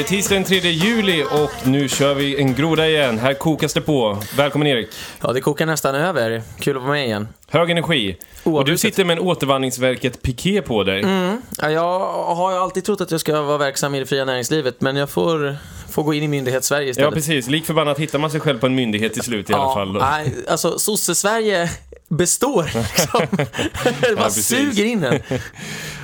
[0.00, 3.18] Det är tisdag den 3 juli och nu kör vi en groda igen.
[3.18, 4.18] Här kokas det på.
[4.36, 4.88] Välkommen Erik.
[5.22, 6.42] Ja, det kokar nästan över.
[6.60, 7.28] Kul att vara med igen.
[7.48, 8.16] Hög energi.
[8.42, 11.04] Och du sitter med en återvandringsverket piké på dig.
[11.60, 11.98] Ja, jag
[12.34, 15.10] har ju alltid trott att jag ska vara verksam i det fria näringslivet, men jag
[15.10, 15.56] får,
[15.90, 17.14] får gå in i myndighets-Sverige Ja, istället.
[17.14, 17.48] precis.
[17.48, 19.92] Lik förbannat hittar man sig själv på en myndighet till slut i alla fall.
[19.92, 20.00] Då.
[20.00, 21.70] Nej, alltså sosse-Sverige
[22.08, 23.26] består liksom.
[24.00, 24.46] det bara precis.
[24.46, 25.20] suger in en.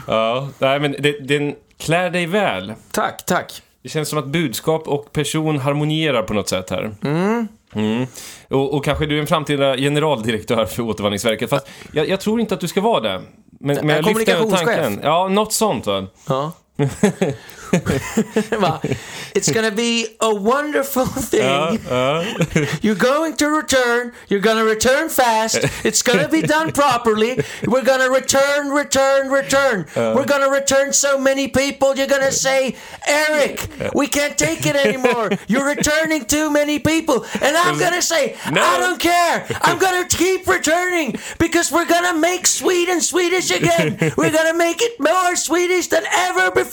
[0.06, 2.72] Ja, nej, men det, den klär dig väl.
[2.90, 3.62] Tack, tack.
[3.86, 6.94] Det känns som att budskap och person harmonierar på något sätt här.
[7.04, 8.06] Mm.
[8.48, 11.50] Och, och kanske du är en framtida generaldirektör för Återvandringsverket.
[11.50, 13.22] Fast jag, jag tror inte att du ska vara det.
[13.60, 15.00] Men, men jag lyfter tanken.
[15.02, 16.06] Ja, något sånt va.
[16.28, 16.52] Ja.
[17.72, 18.80] Va?
[19.34, 21.40] It's gonna be a wonderful thing.
[21.40, 22.22] Ja, uh, uh.
[22.54, 22.66] ja.
[22.82, 24.12] You're going to return.
[24.28, 25.58] You're gonna return fast.
[25.84, 27.40] It's gonna be done properly.
[27.66, 29.86] We're gonna return, return, return.
[29.96, 30.12] Uh.
[30.14, 31.96] We're gonna return so many people.
[31.96, 35.30] You're gonna say, Eric, we can't take it anymore.
[35.48, 37.24] You're returning too many people.
[37.40, 38.60] And I'm gonna say, No.
[38.62, 39.46] I don't care.
[39.62, 43.96] I'm gonna keep returning because we're gonna make Sweden Swedish again.
[44.16, 46.65] We're gonna make it more Swedish than ever before.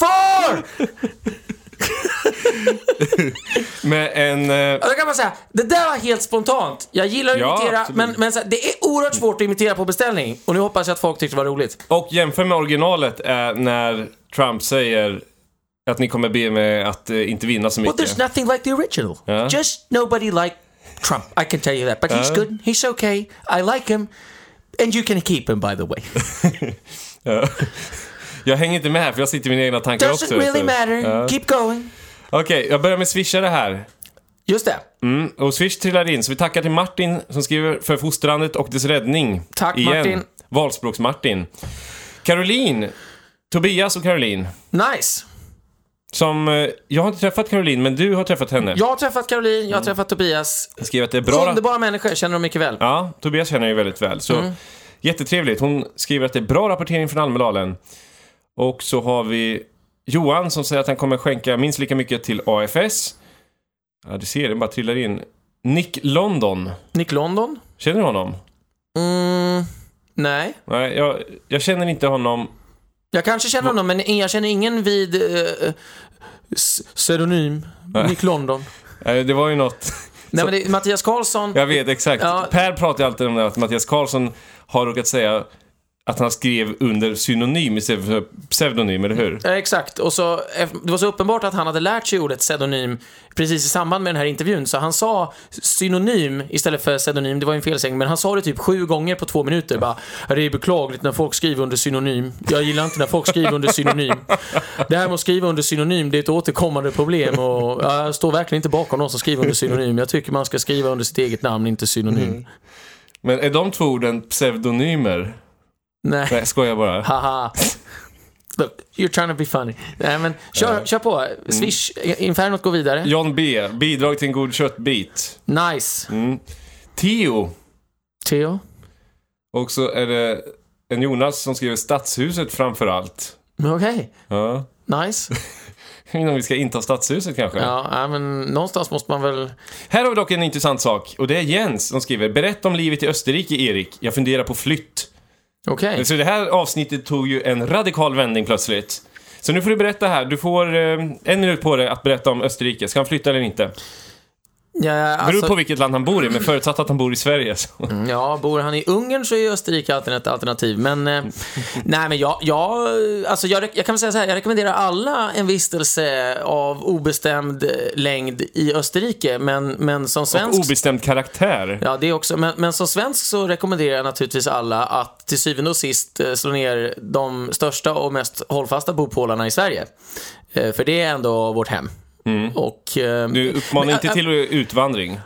[3.82, 4.50] Med en...
[4.50, 6.88] eh, då kan man säga, det där var helt spontant.
[6.92, 7.98] Jag gillar att Ja, imitera, absolut.
[7.98, 10.40] men, men här, det är oerhört svårt att imitera på beställning.
[10.46, 11.78] Och nu hoppas jag att folk tyckte det var roligt.
[11.88, 15.22] Och jämför med originalet är när Trump säger
[15.90, 18.10] att ni kommer be mig att eh, inte vinna så Well, mycket.
[18.18, 19.18] there's nothing like the original.
[19.26, 19.48] Ja.
[19.50, 20.56] Just nobody like
[21.08, 21.24] Trump.
[21.42, 22.00] I can tell you that.
[22.02, 22.58] But he's good.
[22.66, 23.18] He's okay.
[23.58, 24.08] I like him.
[24.84, 26.04] And you can keep him, by the way.
[28.46, 28.52] Ja.
[28.52, 30.36] Jag hänger inte med för jag sitter i mina egna tankar Doesn't också.
[30.36, 30.92] really så- matter.
[31.10, 31.28] Ja.
[31.28, 31.90] Keep going.
[32.30, 33.86] Okej, jag börjar med swishare här.
[34.46, 34.76] Just det.
[35.04, 38.68] Mm, och Swish trillar in, så vi tackar till Martin som skriver för fosterlandet och
[38.72, 39.42] dess räddning.
[39.56, 39.98] Tack, Igen.
[39.98, 40.24] Martin.
[40.50, 41.46] Valspråks-Martin.
[42.24, 42.90] Caroline.
[43.54, 44.48] Tobias och Caroline.
[44.70, 45.26] Nice.
[46.14, 48.74] Som, eh, jag har inte träffat Caroline, men du har träffat henne.
[48.78, 50.70] Jag har träffat Caroline, jag har träffat Tobias.
[50.78, 51.50] Jag skriver att det är bra...
[51.50, 52.78] Underbara människor, känner de mycket väl.
[52.80, 54.22] Ja, Tobias känner jag ju väldigt väl.
[54.22, 54.52] Så
[55.02, 55.60] jättetrevligt.
[55.60, 57.76] Hon skriver att det är bra rapportering från Almedalen.
[58.58, 59.64] Och så har vi
[60.06, 63.16] Johan som säger att han kommer skänka minst lika mycket till AFS.
[64.08, 65.22] Ja, du ser, den bara trillar in.
[65.64, 66.70] Nick London.
[66.92, 67.60] Nick London?
[67.78, 68.36] Känner du honom?
[68.98, 69.64] Mm,
[70.14, 70.54] nej.
[70.66, 72.48] Nej, jag, jag känner inte honom.
[73.12, 75.72] Jag kanske känner honom, men jag känner ingen vid uh,
[76.96, 77.66] pseudonym.
[78.08, 78.66] Nick London.
[79.06, 79.94] Nej, Det var ju något...
[80.30, 81.52] Nej, men det är Mattias Karlsson.
[81.56, 82.24] Jag vet exakt.
[82.24, 82.48] Ja.
[82.52, 84.32] Per pratar ju alltid om det, att Mattias Karlsson
[84.68, 85.44] har råkat säga
[86.06, 89.48] att han skrev under synonym istället för pseudonym, eller hur?
[89.48, 92.98] Exakt, och så, eh, det var så uppenbart att han hade lärt sig ordet pseudonym
[93.36, 97.46] precis i samband med den här intervjun, så han sa synonym istället för pseudonym, det
[97.46, 99.98] var en felsägning, men han sa det typ sju gånger på två minuter, bara
[100.28, 103.72] det är beklagligt när folk skriver under synonym, jag gillar inte när folk skriver under
[103.72, 104.16] synonym.
[104.90, 108.32] Det här med att skriva under synonym, det är ett återkommande problem och jag står
[108.32, 111.18] verkligen inte bakom någon som skriver under synonym, jag tycker man ska skriva under sitt
[111.18, 112.46] eget namn, inte synonym.
[113.22, 115.34] Men är de två orden pseudonymer?
[116.04, 116.28] Nej.
[116.32, 117.02] Jag skojar bara.
[117.02, 117.52] Haha.
[118.58, 119.74] Look, you're trying to be funny.
[119.98, 121.28] Nej, men kör, kör på.
[121.50, 123.04] Swish, Infernot går vidare.
[123.06, 123.70] John B.
[123.74, 125.40] Bidrag till en god köttbit.
[125.46, 126.12] Nice.
[126.12, 126.40] Mm.
[126.96, 127.50] Theo.
[128.26, 128.60] Theo?
[129.54, 130.42] Och så är det
[130.90, 133.36] en Jonas som skriver Stadshuset framför allt.
[133.64, 134.14] Okej.
[134.28, 134.64] Ja.
[134.86, 135.34] Nice.
[136.14, 137.60] Om vi ska inta Stadshuset kanske.
[137.60, 139.52] Ja, men någonstans måste man väl...
[139.90, 141.16] Här har vi dock en intressant sak.
[141.18, 143.98] Och det är Jens som skriver Berätta om livet i Österrike, Erik.
[144.00, 145.13] Jag funderar på flytt.
[145.68, 146.06] Okej.
[146.06, 149.02] Så det här avsnittet tog ju en radikal vändning plötsligt.
[149.40, 150.26] Så nu får du berätta här.
[150.26, 152.88] Du får eh, en minut på dig att berätta om Österrike.
[152.88, 153.72] Ska han flytta eller inte?
[154.76, 157.16] Ja, Beror alltså, på vilket land han bor i, men förutsatt att han bor i
[157.16, 157.56] Sverige.
[157.56, 157.70] Så.
[158.10, 160.78] ja, bor han i Ungern så är Österrike alltid ett alternativ.
[160.80, 161.24] Men, eh,
[161.86, 162.88] nej men jag, jag,
[163.28, 168.42] alltså jag, jag kan säga så här, jag rekommenderar alla en vistelse av obestämd längd
[168.42, 169.40] i Österrike.
[169.40, 170.60] Men, men som Och svensk...
[170.60, 171.80] obestämd karaktär.
[171.82, 172.38] Ja, det också.
[172.38, 176.34] Men, men som svensk så rekommenderar jag naturligtvis alla att till syvende och sist eh,
[176.34, 179.86] slå ner de största och mest hållfasta bopålarna i Sverige.
[180.54, 181.90] Eh, För det är ändå vårt hem.
[182.56, 185.20] Och, eh, Du uppmanar men, inte ä- till utvandring.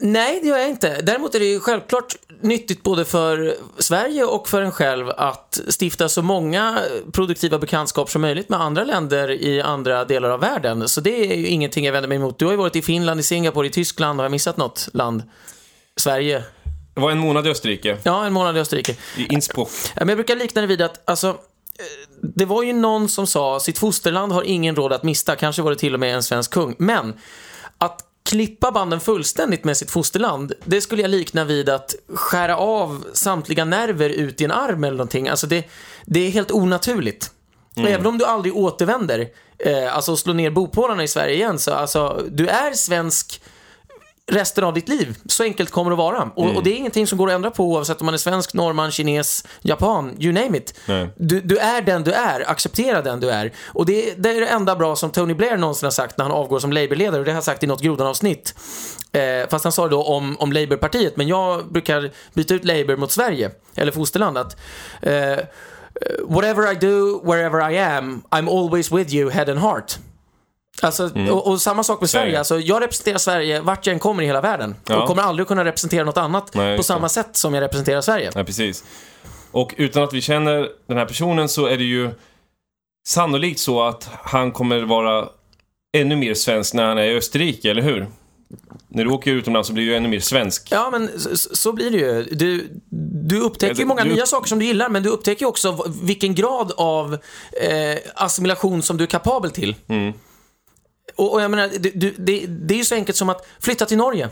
[0.00, 1.00] Nej, det gör jag inte.
[1.02, 6.08] Däremot är det ju självklart nyttigt både för Sverige och för en själv att stifta
[6.08, 6.78] så många
[7.12, 10.88] produktiva bekantskap som möjligt med andra länder i andra delar av världen.
[10.88, 12.38] Så det är ju ingenting jag vänder mig emot.
[12.38, 14.18] Du har ju varit i Finland, i Singapore, i Tyskland.
[14.18, 15.22] Har jag missat något land?
[15.96, 16.42] Sverige?
[16.94, 17.96] Det var en månad i Österrike.
[18.02, 18.92] Ja, en månad i Österrike.
[19.16, 19.68] I Innsbruck.
[19.96, 21.34] Jag brukar likna det vid att, alltså, eh,
[22.20, 25.70] det var ju någon som sa sitt fosterland har ingen råd att mista, kanske var
[25.70, 26.74] det till och med en svensk kung.
[26.78, 27.14] Men
[27.78, 33.04] att klippa banden fullständigt med sitt fosterland, det skulle jag likna vid att skära av
[33.12, 35.28] samtliga nerver ut i en arm eller någonting.
[35.28, 35.64] Alltså det,
[36.04, 37.30] det är helt onaturligt.
[37.76, 39.28] Och även om du aldrig återvänder,
[39.58, 43.42] eh, alltså slår ner bopålarna i Sverige igen, så alltså, du är svensk
[44.32, 45.16] resten av ditt liv.
[45.26, 46.30] Så enkelt kommer det att vara.
[46.36, 46.56] Och, Mm.
[46.56, 48.90] och det är ingenting som går att ändra på oavsett om man är svensk, norrman,
[48.90, 50.74] kines, japan, you name it.
[51.16, 53.52] Du, du är den du är, acceptera den du är.
[53.66, 56.32] Och det, det är det enda bra som Tony Blair någonsin har sagt när han
[56.32, 58.54] avgår som Labour-ledare och det har jag sagt i något Grodan-avsnitt.
[59.12, 62.96] Eh, fast han sa det då om, om Labour-partiet, men jag brukar byta ut Labour
[62.96, 64.38] mot Sverige, eller fosterland.
[64.38, 64.56] Att,
[65.02, 65.36] eh,
[66.28, 69.98] Whatever I do, wherever I am, I'm always with you, head and heart.
[70.82, 72.24] Alltså, och, och samma sak med Sverige.
[72.24, 72.38] Sverige.
[72.38, 74.74] Alltså, jag representerar Sverige vart jag än kommer i hela världen.
[74.88, 75.02] Ja.
[75.02, 78.30] Och kommer aldrig kunna representera något annat Nej, på samma sätt som jag representerar Sverige.
[78.34, 78.84] Ja, precis.
[79.52, 82.10] Och utan att vi känner den här personen så är det ju
[83.08, 85.28] sannolikt så att han kommer vara
[85.96, 88.06] ännu mer svensk när han är i Österrike, eller hur?
[88.88, 90.68] När du åker utomlands så blir du ännu mer svensk.
[90.70, 92.22] Ja, men så, så blir det ju.
[92.22, 92.68] Du,
[93.28, 95.84] du upptäcker ju många du- nya saker som du gillar, men du upptäcker ju också
[96.02, 97.14] vilken grad av
[97.62, 99.74] eh, assimilation som du är kapabel till.
[99.88, 100.12] Mm.
[101.14, 103.86] Och, och jag menar, du, du, det, det är ju så enkelt som att flytta
[103.86, 104.28] till Norge.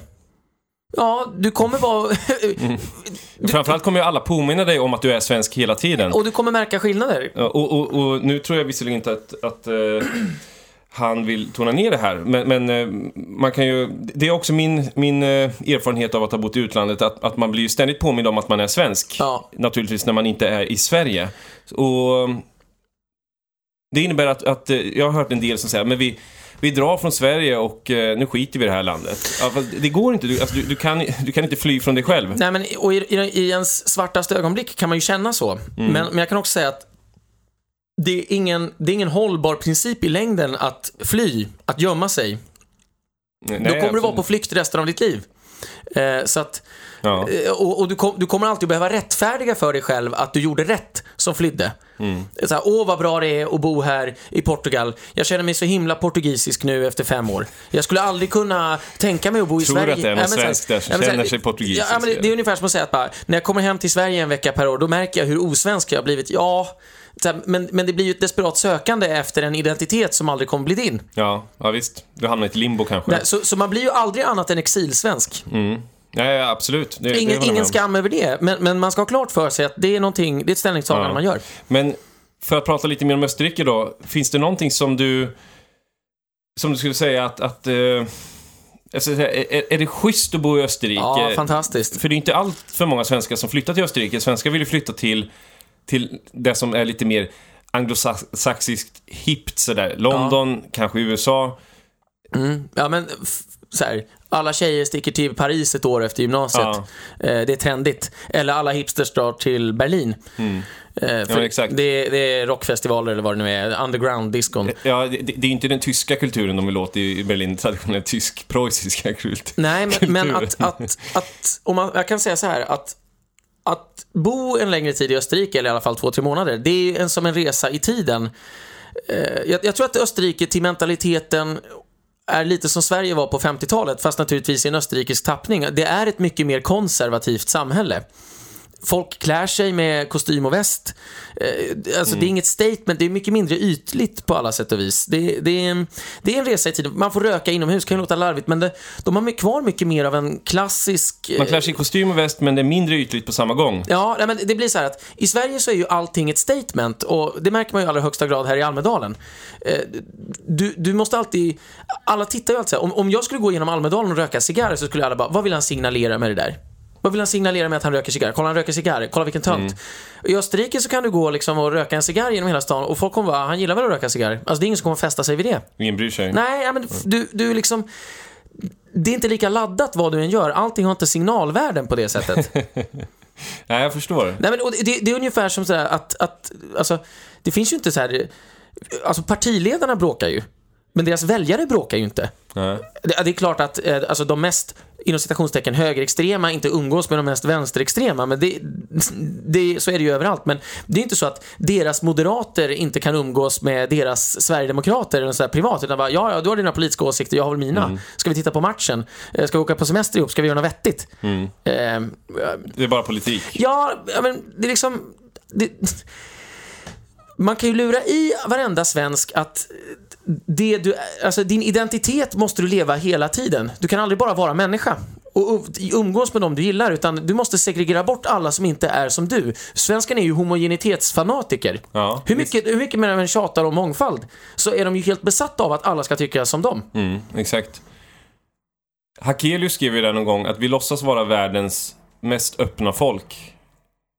[0.96, 2.14] Ja, du kommer vara...
[3.48, 6.12] Framförallt kommer ju alla påminna dig om att du är svensk hela tiden.
[6.12, 7.32] och du kommer märka skillnader.
[7.34, 9.74] Ja, Och, och, och nu tror jag visserligen inte att, att eh,
[10.90, 13.88] han vill tona ner det här, men, men eh, man kan ju...
[14.14, 17.36] Det är också min, min eh, erfarenhet av att ha bott i utlandet, att, att
[17.36, 19.16] man blir ju ständigt påmind om att man är svensk.
[19.18, 19.50] Ja.
[19.52, 21.28] Naturligtvis när man inte är i Sverige.
[21.70, 22.28] Och
[23.94, 26.18] det innebär att, att eh, jag har hört en del som säger, men vi,
[26.64, 29.18] vi drar från Sverige och eh, nu skiter vi i det här landet.
[29.40, 32.04] Ja, det går inte, du, alltså, du, du, kan, du kan inte fly från dig
[32.04, 32.36] själv.
[32.36, 35.52] Nej, men och i, i, i ens svartaste ögonblick kan man ju känna så.
[35.52, 35.92] Mm.
[35.92, 36.86] Men, men jag kan också säga att
[38.02, 42.38] det är, ingen, det är ingen hållbar princip i längden att fly, att gömma sig.
[43.46, 44.16] Nej, Då kommer du vara absolut.
[44.16, 45.22] på flykt resten av ditt liv.
[45.96, 46.62] Eh, så att,
[47.04, 47.28] Ja.
[47.28, 50.40] eh, och och du, kom, du kommer alltid behöva rättfärdiga för dig själv att du
[50.40, 51.72] gjorde rätt som flydde.
[51.98, 52.24] Mm.
[52.46, 54.94] Så här, Åh, vad bra det är att bo här i Portugal.
[55.12, 57.46] Jag känner mig så himla portugisisk nu efter fem år.
[57.70, 59.92] Jag skulle aldrig kunna tänka mig att bo i Tror Sverige.
[59.94, 61.86] att det är någon svensk där som men här- känner sig portugisisk?
[61.90, 63.78] Ja, men det, det är ungefär som att säga att bara, när jag kommer hem
[63.78, 66.30] till Sverige en vecka per år, då märker jag hur osvensk jag har blivit.
[66.30, 66.68] Ja,
[67.44, 70.74] men, men det blir ju ett desperat sökande efter en identitet som aldrig kommer bli
[70.74, 71.02] din.
[71.14, 72.04] Ja, ja visst.
[72.14, 73.10] Du hamnar i ett limbo kanske.
[73.10, 75.44] Nej, så, så man blir ju aldrig annat än exilsvensk.
[76.16, 76.98] Ja, ja, absolut.
[77.00, 79.50] Det, det Ingen, med ingen skam över det, men, men man ska ha klart för
[79.50, 81.14] sig att det är någonting, det är ett ställningstagande Ja.
[81.14, 81.40] man gör.
[81.68, 81.94] Men
[82.42, 83.96] för att prata lite mer om Österrike då.
[84.00, 85.36] Finns det någonting som du...
[86.60, 87.40] Som du skulle säga att...
[87.40, 87.74] att eh,
[88.94, 91.00] alltså, är, är det schysst att bo i Österrike?
[91.00, 92.00] Ja, fantastiskt.
[92.00, 94.20] För det är inte allt för många svenskar som flyttar till Österrike.
[94.20, 95.30] Svenskar vill ju flytta till,
[95.86, 97.30] till det som är lite mer
[97.70, 99.94] anglosaxiskt hippt sådär.
[99.98, 101.58] London, kanske USA.
[102.34, 102.68] Mm.
[102.74, 103.06] Ja, men
[103.70, 106.64] så här, alla tjejer sticker till Paris ett år efter gymnasiet.
[106.64, 106.86] Ja.
[107.20, 108.10] Eh, det är trendigt.
[108.28, 110.14] Eller alla hipsters drar till Berlin.
[110.36, 110.44] Eh,
[111.10, 111.38] Mm.
[111.42, 111.76] exakt.
[111.76, 114.70] Det, det är rockfestivaler eller vad det nu är, underground-diskon.
[114.82, 119.12] Ja, det, det är inte den tyska kulturen de vill åt i Berlin, traditionell tysk-preussiska
[119.14, 119.52] kult.
[119.56, 120.80] Nej, men, men att, att,
[121.14, 122.96] att om man, jag kan säga så här att
[123.66, 126.70] att bo en längre tid i Österrike, eller i alla fall två, tre månader, det
[126.96, 128.30] är en, som en resa i tiden.
[129.08, 131.60] Eh, jag, jag tror att Österrike till mentaliteten
[132.26, 135.66] är lite som Sverige var på 50-talet, fast naturligtvis i en österrikisk tappning.
[135.72, 138.02] Det är ett mycket mer konservativt samhälle.
[138.86, 140.94] Folk klär sig med kostym och väst.
[141.36, 144.78] Eh, Alltså det är inget statement, det är mycket mindre ytligt på alla sätt och
[144.80, 145.06] vis.
[145.06, 145.86] Det, det, är, en,
[146.22, 146.92] det är en resa i tiden.
[146.98, 148.72] Man får röka inomhus, kan ju låta larvigt, men det,
[149.04, 151.30] de har kvar mycket mer av en klassisk...
[151.30, 153.54] eh, Man klär sig i kostym och väst, men det är mindre ytligt på samma
[153.54, 153.84] gång.
[153.88, 157.02] Ja, men det blir så här att i Sverige så är ju allting ett statement
[157.02, 159.16] och det märker man ju i allra högsta grad här i Almedalen.
[159.60, 159.78] Eh,
[160.48, 161.58] Du, du måste alltid,
[162.06, 164.40] alla tittar ju alltid så här, om, om jag skulle gå igenom Almedalen och röka
[164.40, 166.56] cigarrer så skulle alla bara, vad vill han signalera med det där?
[167.04, 168.32] Vad vill han signalera med att han röker cigarr?
[168.32, 169.74] Kolla han röker cigarr, kolla vilken tönt.
[170.24, 172.98] I Österrike så kan du gå liksom och röka en cigarr genom hela stan och
[172.98, 174.40] folk kommer vara, han gillar väl att röka cigarr?
[174.46, 175.60] Alltså det är ingen som kommer fästa sig vid det.
[175.78, 176.32] Ingen bryr sig.
[176.32, 177.88] Nej, men f- du, du är liksom...
[178.94, 180.50] Det är inte lika laddat vad du än gör.
[180.50, 182.54] Allting har inte signalvärden på det sättet.
[183.66, 184.36] Nej, jag förstår.
[184.38, 186.98] Nej, men det, det är ungefär som sådär att, att, alltså,
[187.42, 188.28] det finns ju inte så här,
[189.04, 190.42] alltså partiledarna bråkar ju,
[190.96, 192.30] men deras väljare bråkar ju inte.
[192.52, 192.78] Nej.
[193.02, 194.74] Det, det är klart att eh, alltså, de mest,
[195.04, 198.58] inom citationstecken, högerextrema inte umgås med de mest vänsterextrema, men det,
[199.46, 200.46] det, så är det ju överallt.
[200.46, 205.32] Men det är inte så att deras moderater inte kan umgås med deras sverigedemokrater eller
[205.32, 207.58] så här privat, utan bara, ja, ja, du har dina politiska åsikter, jag har väl
[207.60, 207.98] mina.
[208.16, 209.04] Ska vi titta på matchen?
[209.34, 210.30] Eh, Ska vi åka på semester ihop?
[210.30, 211.06] Ska vi göra något vettigt?
[211.20, 211.30] Eh,
[211.64, 213.42] Det är bara politik.
[213.52, 215.00] Ja, ja, men det är liksom...
[215.48, 215.70] Det,
[217.38, 219.66] man kan ju lura i varenda svensk att
[220.46, 223.72] det du, alltså din identitet måste du leva hela tiden.
[223.78, 224.96] Du kan aldrig bara vara människa.
[225.34, 229.08] och umgås med dem du gillar, utan du måste segregera bort alla som inte är
[229.08, 229.54] som du.
[229.74, 231.80] Svenskarna är ju homogenitetsfanatiker.
[231.92, 234.26] Ja, hur, mycket, hur mycket mer än tjatar om mångfald,
[234.56, 236.82] så är de ju helt besatta av att alla ska tycka som dem.
[236.94, 237.82] Mm, exakt.
[239.20, 243.54] Hakelius skrev ju där någon gång att vi låtsas vara världens mest öppna folk.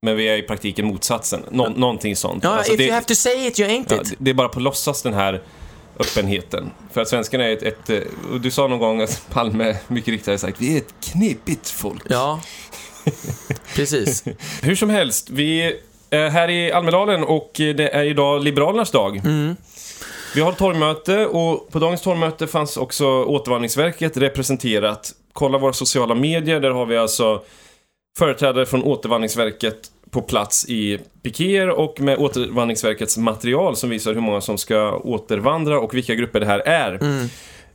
[0.06, 1.46] Men vi är i praktiken motsatsen.
[1.52, 2.44] Nå- någonting sånt.
[2.44, 4.14] Ja, Alltså, if det, you have to say it, you ain't ja, it.
[4.18, 5.44] det är bara på låtsas den här
[6.00, 6.72] öppenheten.
[6.92, 8.00] För att svenskarna är ett, ett eh,
[8.32, 11.70] och du sa någon gång att Palme mycket riktigt hade sagt, vi är ett knepigt
[11.70, 12.04] folk.
[12.10, 12.42] Ja,
[13.76, 14.24] precis.
[14.62, 15.78] Hur som helst, vi
[16.10, 19.22] är här i Almedalen och det är idag Liberalernas dag.
[20.36, 25.12] Vi har torgmöte och på dagens torgmöte fanns också Återvandringsverket representerat.
[25.34, 27.42] Kolla våra sociala medier, där har vi alltså
[28.18, 34.42] företrädare från Återvandringsverket på plats i pikéer och med Återvandringsverkets material som visar hur många
[34.42, 37.00] som ska återvandra och vilka grupper det här är.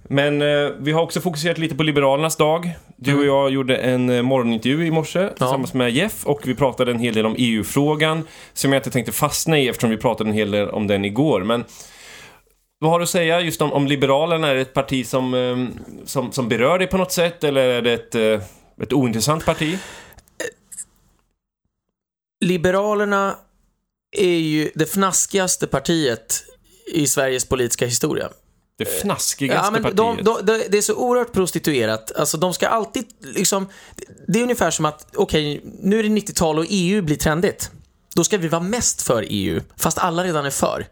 [0.02, 2.70] Men eh, vi har också fokuserat lite på Liberalernas dag.
[2.97, 6.90] Du och jag gjorde en eh, morgonintervju i morse tillsammans med Jeff och vi pratade
[6.90, 10.37] en hel del om EU-frågan som jag inte tänkte fastna i eftersom vi pratade en
[10.37, 11.44] hel del om den igår.
[11.44, 11.64] Men
[12.78, 14.49] vad har du att säga just om, om Liberalerna?
[14.49, 17.82] Är det ett parti som, eh, som, som berör dig på något sätt eller är
[17.82, 18.40] det ett, eh,
[18.82, 19.78] ett ointressant parti?
[22.40, 23.37] Liberalerna
[24.16, 26.44] är ju det fnaskigaste partiet
[26.87, 28.30] i Sveriges politiska historia.
[28.78, 29.97] Det fnaskigaste Ja, men partiet?
[29.97, 32.12] de, de, de, det är så oerhört prostituerat.
[32.12, 33.66] Alltså, de ska alltid liksom...
[34.28, 37.70] Det är ungefär som att, okej, nu är det 90-tal och EU blir trendigt.
[38.14, 40.87] Då ska vi vara mest för EU, fast alla redan är för.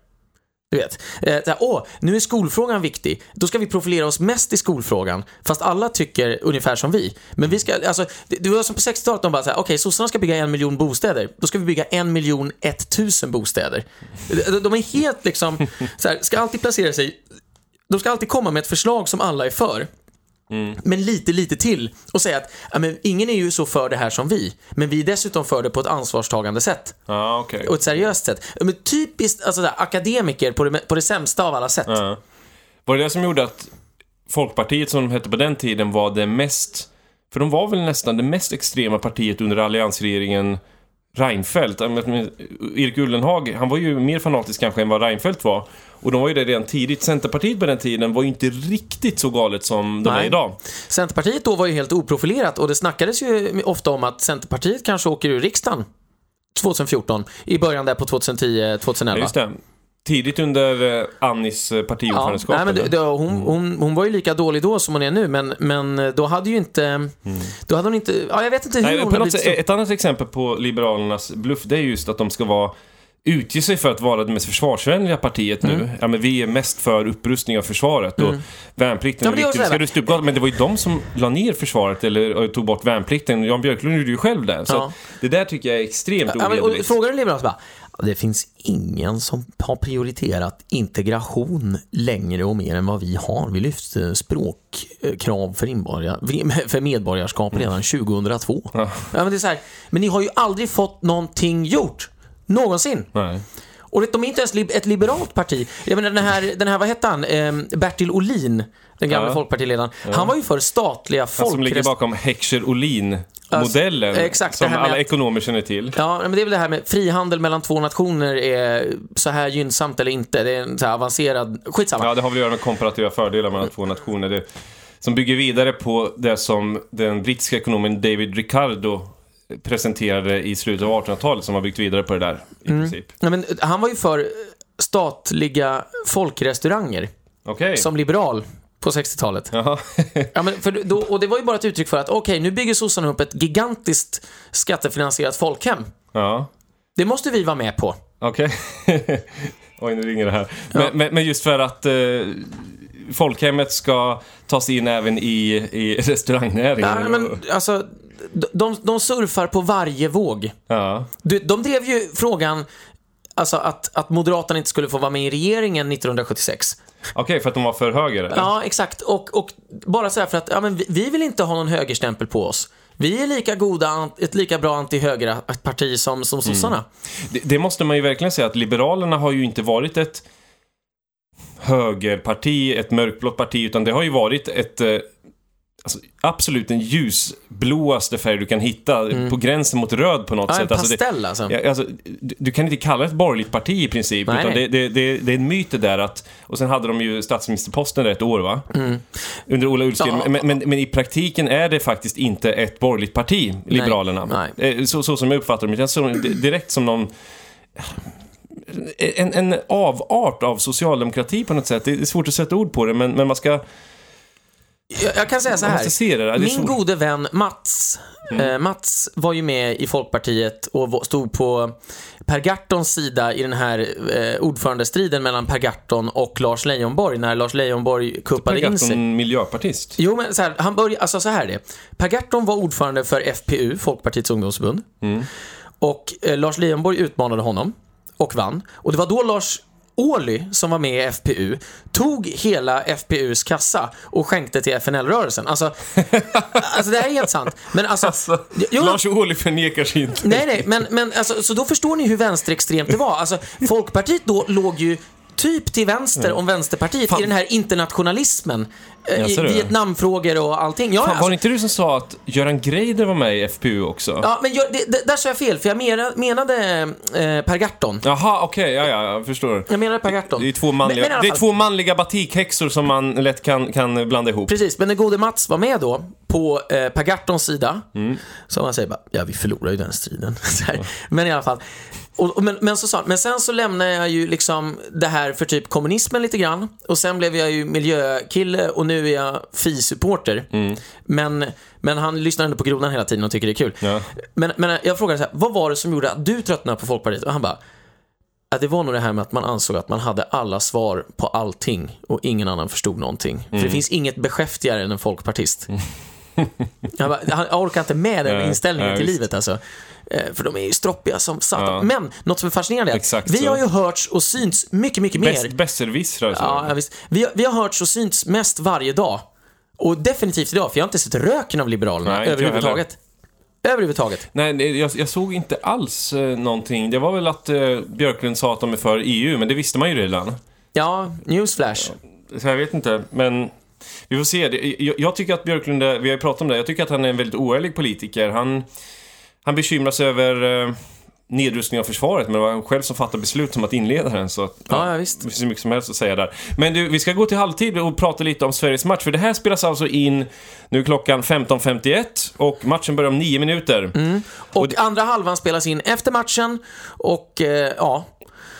[0.70, 1.02] Du vet.
[1.22, 3.22] Eh, såhär, Åh, nu är skolfrågan viktig.
[3.34, 7.14] Då ska vi profilera oss mest i skolfrågan, fast alla tycker ungefär som vi.
[7.32, 10.08] Men vi ska, alltså, det, det var som på 60-talet, de bara såhär, okej, sossarna
[10.08, 11.28] ska bygga en miljon bostäder.
[11.36, 13.84] Då ska vi bygga en miljon ett tusen bostäder.
[14.28, 15.66] De, de är helt liksom,
[15.98, 17.20] såhär, ska alltid placera sig
[17.88, 19.86] de ska alltid komma med ett förslag som alla är för.
[20.82, 23.96] Men lite, lite till och säga att ja, men ingen är ju så för det
[23.96, 27.68] här som vi, men vi är dessutom för det på ett ansvarstagande sätt Ja, okej.
[27.68, 28.42] och ett seriöst sätt.
[28.60, 31.86] Men typiskt alltså, där, akademiker på det, på det sämsta av alla sätt.
[31.88, 32.16] Ja.
[32.84, 33.68] Var det det som gjorde att
[34.30, 36.88] Folkpartiet, som de hette på den tiden, var det mest...
[37.32, 40.58] För de var väl nästan det mest extrema partiet under alliansregeringen
[41.16, 41.80] Reinfeldt.
[41.80, 45.68] Erik Ullenhag, han var ju mer fanatisk kanske än vad Reinfeldt var.
[46.00, 47.02] Och de var ju det redan tidigt.
[47.02, 50.22] Centerpartiet på den tiden var ju inte riktigt så galet som de Nej.
[50.22, 50.56] är idag.
[50.88, 55.08] Centerpartiet då var ju helt oprofilerat och det snackades ju ofta om att Centerpartiet kanske
[55.08, 55.84] åker ur riksdagen
[56.62, 59.26] 2014, i början där på 2010, 2011.
[59.34, 59.48] Ja.
[60.08, 62.56] Tidigt under eh, Annis eh, partiordförandeskap.
[62.56, 65.10] nej, men det, det, hon, hon, hon var ju lika dålig då som hon är
[65.10, 67.08] nu, men, men då hade ju inte...
[67.66, 68.12] Då hade hon inte...
[68.30, 69.50] Ja, jag vet inte hur Nej, hon sätt, så.
[69.50, 72.70] ett annat exempel på Liberalernas bluff, det är just att de ska vara
[73.24, 75.74] utge sig för att vara det mest försvarsvänliga partiet nu.
[75.74, 75.88] Mm.
[76.00, 78.34] Ja, men vi är mest för upprustning av försvaret och
[78.74, 80.22] värnplikten Ja, men det är Ska stupgata?
[80.22, 83.44] Men det var ju de som la ner försvaret eller eh, tog bort värnplikten.
[83.44, 84.66] Jan Björklund gjorde ju själv det.
[84.66, 84.92] Så Ja.
[85.20, 86.86] det där tycker jag är extremt Ja, ohederligt.
[86.86, 92.56] frågar du Liberalerna så bara, "Ja, det finns ingen som har prioriterat integration längre och
[92.56, 93.50] mer än vad vi har.
[93.50, 95.66] Vi lyfte språkkrav för,
[96.68, 98.70] för medborgarskap redan 2002.
[98.74, 98.90] Ja.
[99.12, 102.10] men, det är så här, men ni har ju aldrig fått någonting gjort.
[102.46, 103.04] Någonsin.
[103.12, 103.40] Nej.
[103.90, 105.68] Och de är inte ens ett liberalt parti.
[105.84, 107.24] Jag menar den här, den här vad hette han?
[107.24, 108.64] Ehm, Bertil Olin,
[108.98, 109.34] den gamla Ja.
[109.34, 109.90] folkpartiledaren.
[110.12, 114.08] Han var ju för statliga Han som ligger bakom Heckscher-Olin-modellen.
[114.08, 115.92] Alltså, exakt, det som här med alla att- ekonomer känner till.
[115.96, 119.48] Ja, men det är väl det här med frihandel mellan två nationer är så här
[119.48, 120.42] gynnsamt eller inte.
[120.42, 121.62] Det är en så här avancerad...
[121.64, 122.04] Skitsamma.
[122.04, 124.28] Ja, det har väl att göra med komparativa fördelar mellan två nationer.
[124.28, 124.44] Det,
[125.00, 129.08] som bygger vidare på det som den brittiska ekonomen David Ricardo
[129.62, 132.80] presenterade i slutet av 1800-talet som har byggt vidare på det där i Mm.
[132.80, 133.06] princip.
[133.20, 134.26] Ja, men han var ju för
[134.78, 137.08] statliga folkrestauranger
[137.44, 137.76] Okej.
[137.76, 138.44] som liberal
[138.80, 139.50] på 60-talet.
[139.52, 139.78] Jaha.
[140.34, 142.50] Ja, men för då, och det var ju bara ett uttryck för att okej, nu
[142.50, 145.84] bygger sossarna upp ett gigantiskt skattefinansierat folkhem.
[146.12, 146.46] ja,
[146.96, 147.94] Det måste vi vara med på.
[148.18, 148.50] okej.
[149.80, 150.46] Oj, nu ringer det här.
[150.72, 151.92] Men, men, men just för att eh,
[153.12, 156.90] folkhemmet ska tas in även i, i restaurangnäringen.
[157.02, 157.86] Ja, men alltså,
[158.52, 160.52] de, de surfar på varje våg.
[160.66, 161.04] ja.
[161.22, 162.64] Du, de drev ju frågan
[163.38, 166.76] Alltså att, att Moderaterna inte skulle få vara med i regeringen 1976.
[167.14, 168.36] Okej, för att de var för höger eller?
[168.36, 169.00] Ja, exakt.
[169.00, 169.52] Och, och
[169.86, 172.68] bara så för att ja, men vi, vi vill inte ha någon högerstämpel på oss.
[172.96, 176.84] Vi är lika goda, ett lika bra anti-högerparti som, som sossarna.
[177.30, 180.22] Det, det måste man ju verkligen säga att Liberalerna har ju inte varit ett
[181.58, 184.98] högerparti, ett mörkblått parti, utan det har ju varit ett eh,
[185.82, 190.56] Alltså, absolut den ljusblåaste färg du kan hitta, på gränsen mot röd på något Mm.
[190.58, 190.78] Ja, en sätt.
[190.78, 191.48] Alltså, det- pastell alltså.
[191.52, 191.84] Ja, alltså,
[192.20, 194.26] du, du kan inte kalla det ett borgerligt parti i princip.
[194.26, 196.28] Nej, utan det, det, det, det är en myt det där att...
[196.42, 198.60] Och sen hade de ju statsministerposten där ett år va?
[199.46, 200.08] Under Ola Ullsten.
[200.08, 200.20] Mm.
[200.24, 200.28] Ja.
[200.30, 204.50] Men, men, men i praktiken är det faktiskt inte ett borgerligt parti, Liberalerna.
[204.56, 204.74] nej.
[204.78, 205.76] Eh, Så, så som jag uppfattar dem.
[205.78, 207.06] Jag såg det direkt som någon...
[209.16, 211.84] En, en avart av socialdemokrati på något sätt.
[211.84, 213.60] Det är svårt att sätta ord på det, men, men man ska...
[214.88, 216.38] Jag, jag kan säga så här.
[216.38, 221.70] Min gode vän Mats, eh, Mats var ju med i Folkpartiet och stod på
[222.26, 227.34] Per Gahrtons sida i den här eh, ordförandestriden mellan Per Gahrton och Lars Leijonborg när
[227.34, 228.88] Lars Leijonborg Per kuppade in sig.
[228.88, 229.94] Gahrton, miljöpartist.
[229.98, 231.74] Jo, men så här, han började, alltså så här är det.
[231.96, 234.82] Per Gahrton var ordförande för FPU, Folkpartiets ungdomsförbund.
[235.78, 237.72] Och eh, Lars Leijonborg utmanade honom
[238.16, 238.62] och vann.
[238.74, 239.60] Och det var då Lars
[239.98, 241.58] Ohly, som var med i FPU,
[241.92, 245.46] tog hela FPUs kassa och skänkte till FNL-rörelsen.
[245.46, 245.64] Alltså,
[246.52, 247.56] alltså det här är helt sant.
[247.72, 248.38] Men alltså, Alltså,
[248.70, 250.28] Jo, Lars Ohly förnekar sig inte.
[250.28, 253.16] Nej, nej, men, men alltså, så då förstår ni hur vänsterextremt det var.
[253.16, 253.38] Alltså,
[253.68, 254.96] Folkpartiet då låg ju
[255.38, 257.18] typ till vänster om Vänsterpartiet Fan.
[257.18, 258.66] i den här internationalismen.
[259.08, 259.48] eh, I Jaså, du?
[259.52, 260.92] Vietnamfrågor och allting.
[260.94, 263.48] Ja, Fan, alltså, var det inte du som sa att Göran Greider var med i
[263.48, 264.20] FPU också?
[264.22, 266.54] ja men jag, det, det, där sa jag fel, för jag mena, menade
[267.14, 268.00] eh, Per Gahrton.
[268.04, 269.64] Jaha, okej, ja, ja, jag förstår.
[269.68, 270.42] Jag menade Per Gahrton.
[270.42, 273.42] Det är två manliga, Men- men i det är två manliga batikhäxor som man lätt
[273.42, 274.48] kan, kan blanda ihop.
[274.48, 277.80] Precis, men den gode Mats var med då på eh, Per Gahrtons sida.
[277.94, 278.16] Mm.
[278.48, 280.36] Så man säger bara, ja vi förlorar ju den striden.
[281.10, 281.58] Men i alla fall.
[282.18, 285.44] Och, men, men, så sa, men sen så lämnade jag ju liksom det här för
[285.44, 286.68] typ kommunismen lite grann.
[286.88, 290.48] Och sen blev jag ju miljökille och nu är jag Fi-supporter.
[290.52, 290.76] Mm.
[291.04, 291.44] Men,
[291.80, 293.72] men han lyssnar ändå på grodan hela tiden och tycker det är kul.
[293.80, 294.00] Ja.
[294.34, 296.86] Men, men jag frågade så här, vad var det som gjorde att du tröttnade på
[296.86, 297.22] Folkpartiet?
[297.22, 297.58] Och han bara,
[298.54, 301.06] att det var nog det här med att man ansåg att man hade alla svar
[301.16, 303.38] på allting och ingen annan förstod någonting.
[303.48, 303.64] För Mm.
[303.64, 305.68] det finns inget beskäftigare än en folkpartist.
[306.98, 309.58] jag, bara, han- jag orkar inte med den inställningen till livet alltså.
[310.10, 311.74] Eh, För de är ju stroppiga som satan.
[311.74, 311.82] Ja.
[311.82, 313.48] Men något som är fascinerande är att Exakt vi så.
[313.48, 315.32] har ju hörts och synts mycket, mycket mer.
[315.32, 316.34] Bäst, besserwissrar.
[316.34, 316.42] så.
[316.42, 316.94] Ja, ja, visst.
[317.08, 319.20] Vi, vi har hörts och synts mest varje dag.
[319.76, 322.98] Och definitivt idag, för jag har inte sett röken av Liberalerna Nej, överhuvudtaget.
[323.62, 324.28] Överhuvudtaget.
[324.32, 326.90] Nej, jag, jag såg inte alls eh, någonting.
[326.90, 329.78] Det var väl att eh, Björklund sa att de är för EU, men det visste
[329.78, 330.34] man ju redan.
[330.72, 331.90] Ja, newsflash.
[332.38, 333.50] Så jag vet inte, men
[334.08, 334.74] vi får se.
[334.84, 337.04] Jag, jag tycker att Björklund, vi har ju pratat om det, jag tycker att han
[337.04, 338.28] är en väldigt oärlig politiker.
[338.28, 338.64] Han,
[339.44, 340.72] han bekymrar sig över eh,
[341.30, 344.28] nedrustning av försvaret, men det var han själv som fattade beslut om att inleda den.
[344.28, 345.20] Så att, Ja, ja, visst.
[345.22, 346.32] Det finns mycket som helst att säga där.
[346.58, 349.18] Men du, vi ska gå till halvtid och prata lite om Sveriges match, för det
[349.18, 350.24] här spelas alltså in
[350.68, 352.04] nu är klockan 15.51
[352.36, 353.90] och matchen börjar om nio minuter.
[353.94, 354.22] Mm.
[354.52, 356.58] Och andra halvan spelas in efter matchen
[356.98, 358.04] och eh, ja,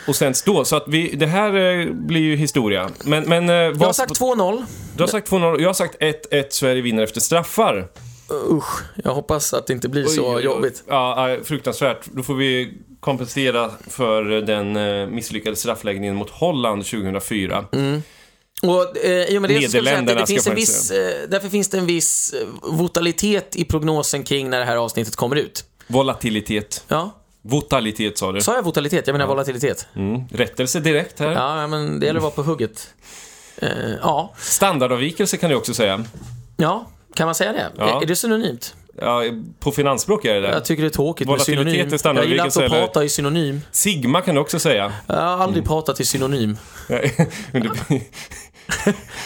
[0.09, 2.91] Och sänds då, så att vi, det här eh, blir ju historia.
[3.05, 3.49] Men, men...
[3.49, 4.65] eh, jag har vad- sagt 2-0.
[4.97, 7.89] Du har sagt 2-0, jag har sagt 1-1, Sverige vinner efter straffar.
[8.31, 10.83] Usch, jag hoppas att det inte blir så Oj, jobbigt.
[10.89, 12.07] Ja, ja, fruktansvärt.
[12.07, 17.65] Då får vi kompensera för den eh, misslyckade straffläggningen mot Holland 2004.
[18.63, 21.49] Och eh, och med det skulle säga att det, det finns en viss, eh, därför
[21.49, 25.65] finns det en viss eh, votalitet i prognosen kring när det här avsnittet kommer ut.
[25.87, 26.85] Volatilitet.
[26.89, 28.41] Ja, Votalitet sa du.
[28.41, 29.07] sa jag votalitet?
[29.07, 29.87] Jag menar volatilitet.
[29.97, 30.23] Mm.
[30.31, 31.33] Rättelse direkt här.
[31.33, 32.95] Ja, men det gäller att vara på hugget.
[33.57, 33.69] Eh,
[34.03, 34.35] ja.
[34.39, 36.05] Standardavvikelse kan du också säga.
[36.57, 36.87] ja,
[37.19, 37.67] kan man säga det?
[37.79, 38.03] Ja.
[38.03, 38.75] Är, det synonymt?
[39.01, 39.23] Ja,
[39.61, 40.49] på finansspråk är det det.
[40.49, 42.17] Jag tycker det är tråkigt med Volatilitet är synonym.
[42.23, 42.81] Jag gillar inte att eller?
[42.81, 43.61] prata i synonym.
[43.71, 44.93] Sigma kan du också säga.
[45.07, 46.57] Jag har aldrig pratat i synonym.
[46.89, 47.11] Det-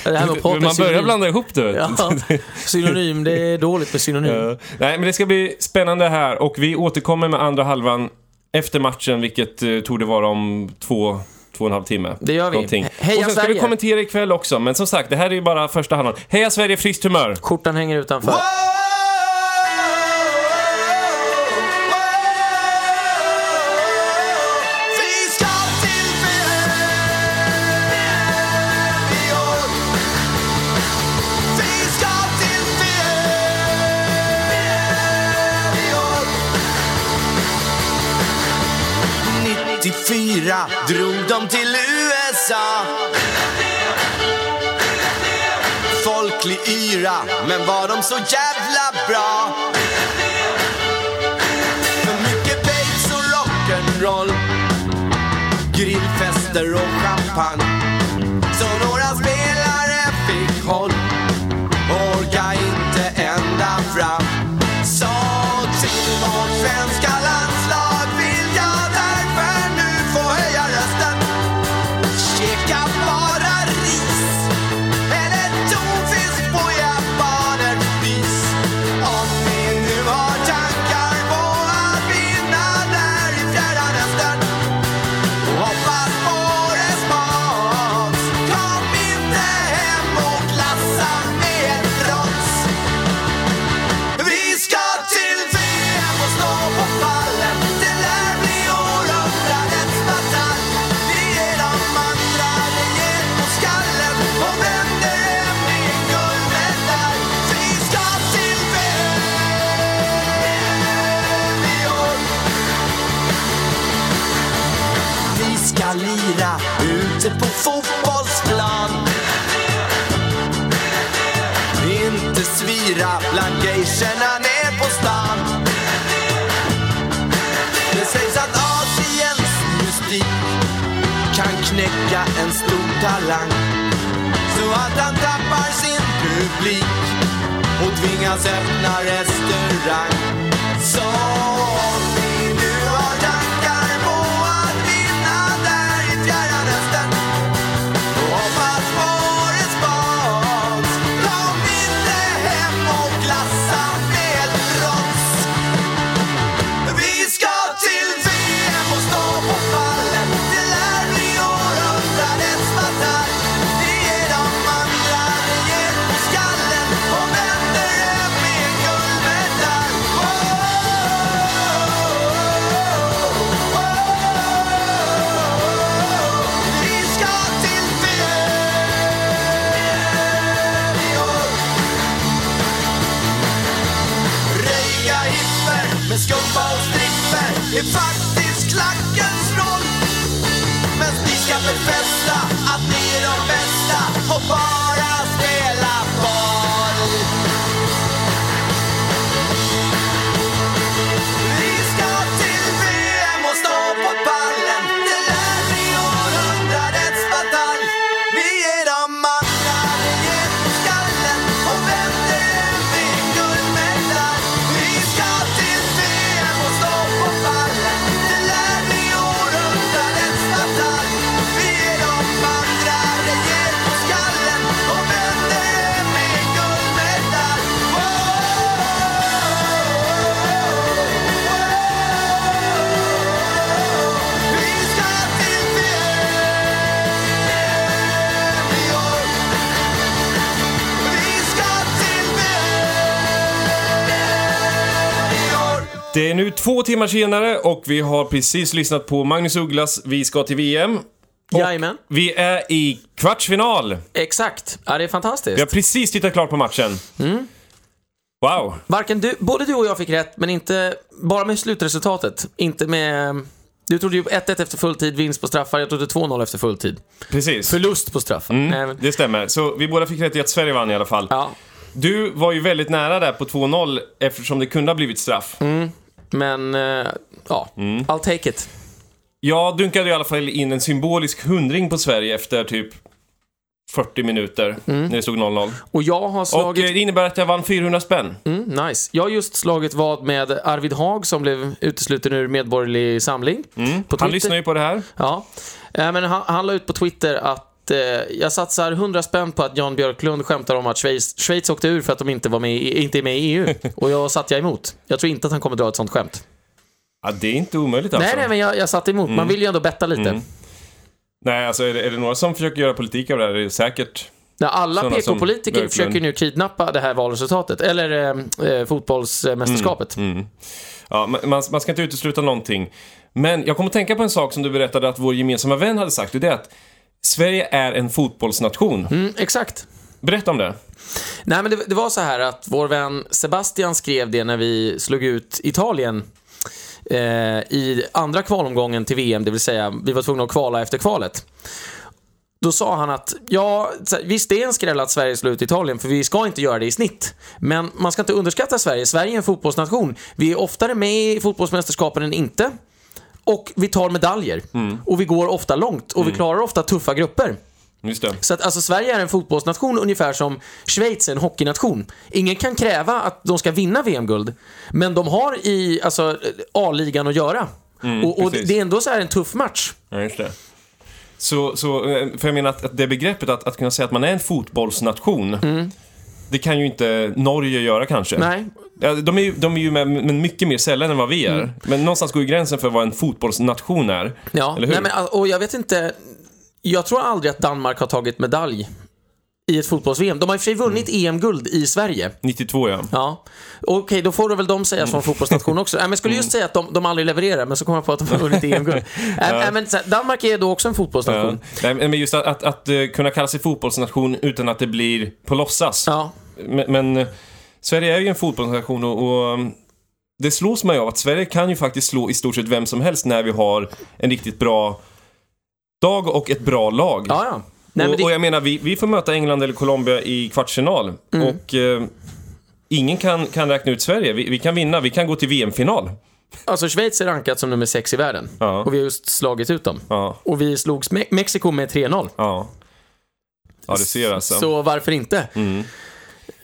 [0.05, 1.05] här med att prata Man börjar synonym.
[1.05, 1.71] blanda ihop det.
[1.73, 2.13] Ja,
[2.67, 4.35] synonym, det är dåligt med synonym.
[4.35, 4.57] Ja.
[4.79, 8.09] Nej, men det ska bli spännande här och vi återkommer med andra halvan
[8.53, 11.21] efter matchen, vilket eh, tog det vara om två,
[11.57, 12.17] två och en halv timme.
[12.21, 12.55] Det gör vi.
[12.55, 12.87] Någonting.
[12.99, 13.55] Heja och sen ska Sverige.
[13.55, 16.15] vi kommentera ikväll också, men som sagt, det här är ju bara första halvan.
[16.29, 17.37] Heja Sverige, friskt humör!
[17.41, 18.33] Skjortan hänger utanför.
[18.33, 18.72] Vi
[40.89, 42.87] drog de till USA.
[46.05, 47.17] Folklig yra,
[47.49, 49.57] men var de så jävla bra?
[52.03, 54.33] För mycket babes och rock'n'roll
[55.77, 57.65] Grillfester och champagne
[58.59, 59.15] Så några
[131.73, 133.51] knäcka en stor talang
[134.57, 136.85] så att han tappar sin publik
[137.83, 140.43] och tvingas öppna restaurang.
[140.81, 141.52] Så
[246.23, 250.25] Det är nu två timmar senare och vi har precis lyssnat på Magnus Ugglas Vi
[250.25, 250.99] ska till VM.
[251.53, 251.97] Jajamän.
[252.09, 253.97] Vi är i kvartsfinal.
[254.15, 254.79] Exakt.
[254.85, 255.57] Ja, det är fantastiskt.
[255.57, 256.99] Vi har precis tittat klart på matchen.
[257.19, 257.49] Mm.
[258.41, 258.75] Wow.
[258.87, 262.47] Varken du, både du och jag fick rätt, men inte bara med slutresultatet.
[262.57, 263.47] Inte med...
[263.89, 265.79] Du trodde ju 1-1 efter fulltid, vinst på straffar.
[265.79, 267.01] Jag trodde 2-0 efter fulltid.
[267.31, 267.71] Precis.
[267.71, 268.55] Förlust på straffar.
[268.55, 269.49] Nej, men, Det stämmer.
[269.49, 271.27] Så vi båda fick rätt i att Sverige vann i alla fall.
[271.31, 271.51] ja,
[271.93, 275.57] Du var ju väldigt nära där på 2-0 eftersom det kunde ha blivit straff.
[275.61, 275.91] Mm.
[276.33, 277.07] Men eh,
[277.49, 278.05] ja, Mm.
[278.05, 278.69] I'll take it.
[279.41, 282.89] Jag dunkade i alla fall in en symbolisk hundring på Sverige efter typ
[283.93, 285.03] 40 minuter Mm.
[285.05, 285.71] när det stod 0-0.
[285.91, 286.85] Och jag har Och slagit...
[286.85, 288.37] eh, det innebär att jag vann 400 spänn.
[288.45, 289.11] Mm, nice.
[289.13, 293.65] Jag har just slagit vad med Arvid Haag som blev utesluten ur Medborgerlig Samling.
[294.09, 295.03] På Han lyssnar ju på det här.
[295.17, 295.47] Ja,
[295.95, 297.72] Eh, men han, han la ut på Twitter att
[298.31, 302.03] jag satsar 100 spänn på att Jan Björklund skämtar om att Schweiz, Schweiz åkte ur
[302.03, 303.75] för att de inte, var med i, inte är med i EU.
[303.97, 304.97] Och jag satte jag emot.
[305.07, 306.47] Jag tror inte att han kommer dra ett sånt skämt.
[307.23, 308.29] Ja, det är inte omöjligt alltså.
[308.29, 309.31] Nej, nej, men jag, jag satte emot.
[309.31, 310.31] Man vill ju ändå betta lite.
[310.31, 310.43] Mm.
[311.45, 313.53] Nej, alltså är det, är det några som försöker göra politik av det här?
[313.53, 314.31] Det är säkert.
[314.59, 317.81] Ja, alla PK-politiker försöker nu kidnappa det här valresultatet.
[317.81, 320.17] Eller eh, eh, fotbollsmästerskapet.
[320.17, 320.47] Mm.
[321.11, 322.91] Ja, man, man man ska inte utesluta någonting.
[323.33, 325.99] Men jag kommer att tänka på en sak som du berättade att vår gemensamma vän
[325.99, 326.35] hade sagt.
[326.35, 326.75] Och det är att
[327.27, 329.07] Sverige är en fotbollsnation.
[329.11, 329.87] Mm, exakt.
[330.21, 330.75] Berätta om det.
[331.45, 335.01] Nej, men det, det var så här att vår vän Sebastian skrev det när vi
[335.01, 336.23] slog ut Italien
[337.11, 337.19] eh,
[337.59, 341.47] i andra kvalomgången till VM, det vill säga vi var tvungna att kvala efter kvalet.
[342.61, 343.93] Då sa han att, ja,
[344.25, 346.79] visst det är en skräll att Sverige slår ut Italien, för vi ska inte göra
[346.79, 347.35] det i snitt.
[347.59, 349.07] Men man ska inte underskatta Sverige.
[349.07, 350.15] Sverige är en fotbollsnation.
[350.37, 352.71] Vi är oftare med i fotbollsmästerskapen än inte.
[353.45, 354.63] Och vi tar medaljer.
[355.07, 356.13] Och vi går ofta långt.
[356.13, 357.57] Och vi klarar ofta tuffa grupper.
[358.41, 362.07] Så att alltså, Sverige är en fotbollsnation ungefär som Schweiz är en hockeynation.
[362.31, 364.55] Ingen kan kräva att de ska vinna VM-guld,
[364.91, 366.39] men de har i alltså,
[366.73, 367.69] A-ligan att göra.
[368.25, 368.69] och och precis.
[368.69, 369.93] det är ändå så här en tuff match.
[370.09, 370.53] Ja, just det.
[371.39, 374.13] Så, så, eh, för jag menar att, att det begreppet att, att kunna säga att
[374.13, 375.57] man är en fotbollsnation,
[376.53, 378.37] det kan ju inte Norge göra kanske.
[378.37, 378.49] Mm.
[378.49, 378.65] Nej,
[379.01, 381.47] Ja, de, är ju, de är ju med, men mycket mer sällan än vad vi
[381.47, 381.55] är.
[381.55, 381.71] Mm.
[381.85, 384.33] Men någonstans går ju gränsen för vad en fotbollsnation är.
[384.53, 384.77] ja.
[384.77, 384.95] Eller hur?
[384.95, 386.13] Nej, men, och jag vet inte,
[386.83, 388.89] jag tror aldrig att Danmark har tagit medalj
[389.71, 390.39] i ett fotbolls-VM.
[390.39, 391.27] De har i och för sig vunnit Mm.
[391.27, 392.31] EM-guld i Sverige.
[392.43, 393.01] 92 ja.
[393.13, 393.45] Ja,
[393.81, 395.11] okej, då får väl de säga Mm.
[395.11, 395.97] som fotbollsnation också.
[395.97, 398.05] Nej, men jag skulle just säga att de, de aldrig levererar, men så kommer jag
[398.05, 399.03] på att de har vunnit EM-guld.
[399.39, 400.97] Nej, men Danmark är då också en Ja.
[400.97, 401.59] fotbollsnation.
[401.83, 405.31] Nej, men just att, att, att eh, kunna kalla sig fotbollsnation utan att det blir
[405.47, 406.05] på låtsas.
[406.07, 407.27] Ja, Men, men eh,
[407.81, 409.75] Sverige är ju en fotbollsnation och, och um,
[410.39, 413.01] det slås mig av att Sverige kan ju faktiskt slå i stort sett vem som
[413.01, 415.01] helst när vi har en riktigt bra
[416.03, 417.27] dag och ett bra lag.
[417.29, 417.63] Ja, ja.
[417.93, 418.25] Nej, och, det, Mm.
[418.25, 421.13] och jag menar, vi, vi får möta England eller Colombia i kvartsfinal.
[421.33, 422.03] Och eh,
[422.89, 424.33] ingen kan, kan räkna ut Sverige.
[424.33, 426.11] Vi, vi kan vinna, vi kan gå till VM-final.
[426.65, 428.49] alltså Schweiz är rankat som nummer sex i världen.
[428.59, 428.79] Ja.
[428.85, 430.01] Och vi har just slagit ut dem.
[430.09, 432.29] Ja, Och vi slog Me- Mexiko med 3-0.
[432.37, 432.69] ja.
[433.87, 434.55] Ja, det ser alltså.
[434.55, 435.49] Så varför inte?
[435.55, 435.85] Mm.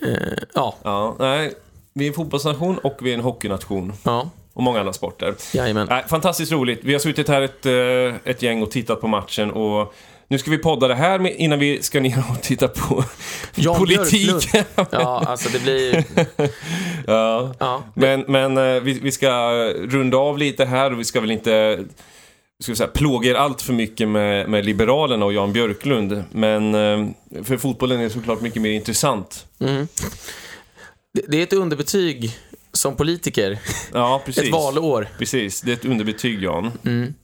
[0.02, 1.54] Eh, ja, Ja, nej.
[1.92, 3.92] Vi är en fotbollsnation och vi är en hockeynation.
[4.02, 5.34] ja, Och många andra sporter.
[5.54, 5.87] jajamän.
[5.90, 6.80] Nej, fantastiskt roligt.
[6.82, 9.94] Vi har suttit här ett, eh, ett gäng och tittat på matchen och
[10.30, 13.04] nu ska vi podda det här med, innan vi ska ner och titta på
[13.54, 14.48] Jan politik.
[14.90, 16.04] Ja, alltså det blir...
[17.06, 17.54] ja.
[17.58, 19.28] Ja, Men, men eh, vi, vi ska
[19.74, 21.84] runda av lite här och vi ska väl inte
[22.62, 26.25] ska vi säga, plåga er allt för mycket med, med Liberalerna och Jan Björklund.
[26.31, 27.09] Men eh,
[27.44, 29.47] för fotbollen är såklart mycket mer intressant.
[29.59, 29.88] mm.
[31.14, 32.37] det, det är ett underbetyg
[32.73, 33.59] som politiker.
[33.92, 34.44] Ja, precis.
[34.44, 35.09] Ett valår.
[35.18, 36.73] Precis, det är ett underbetyg Jan.
[36.85, 37.14] Mm.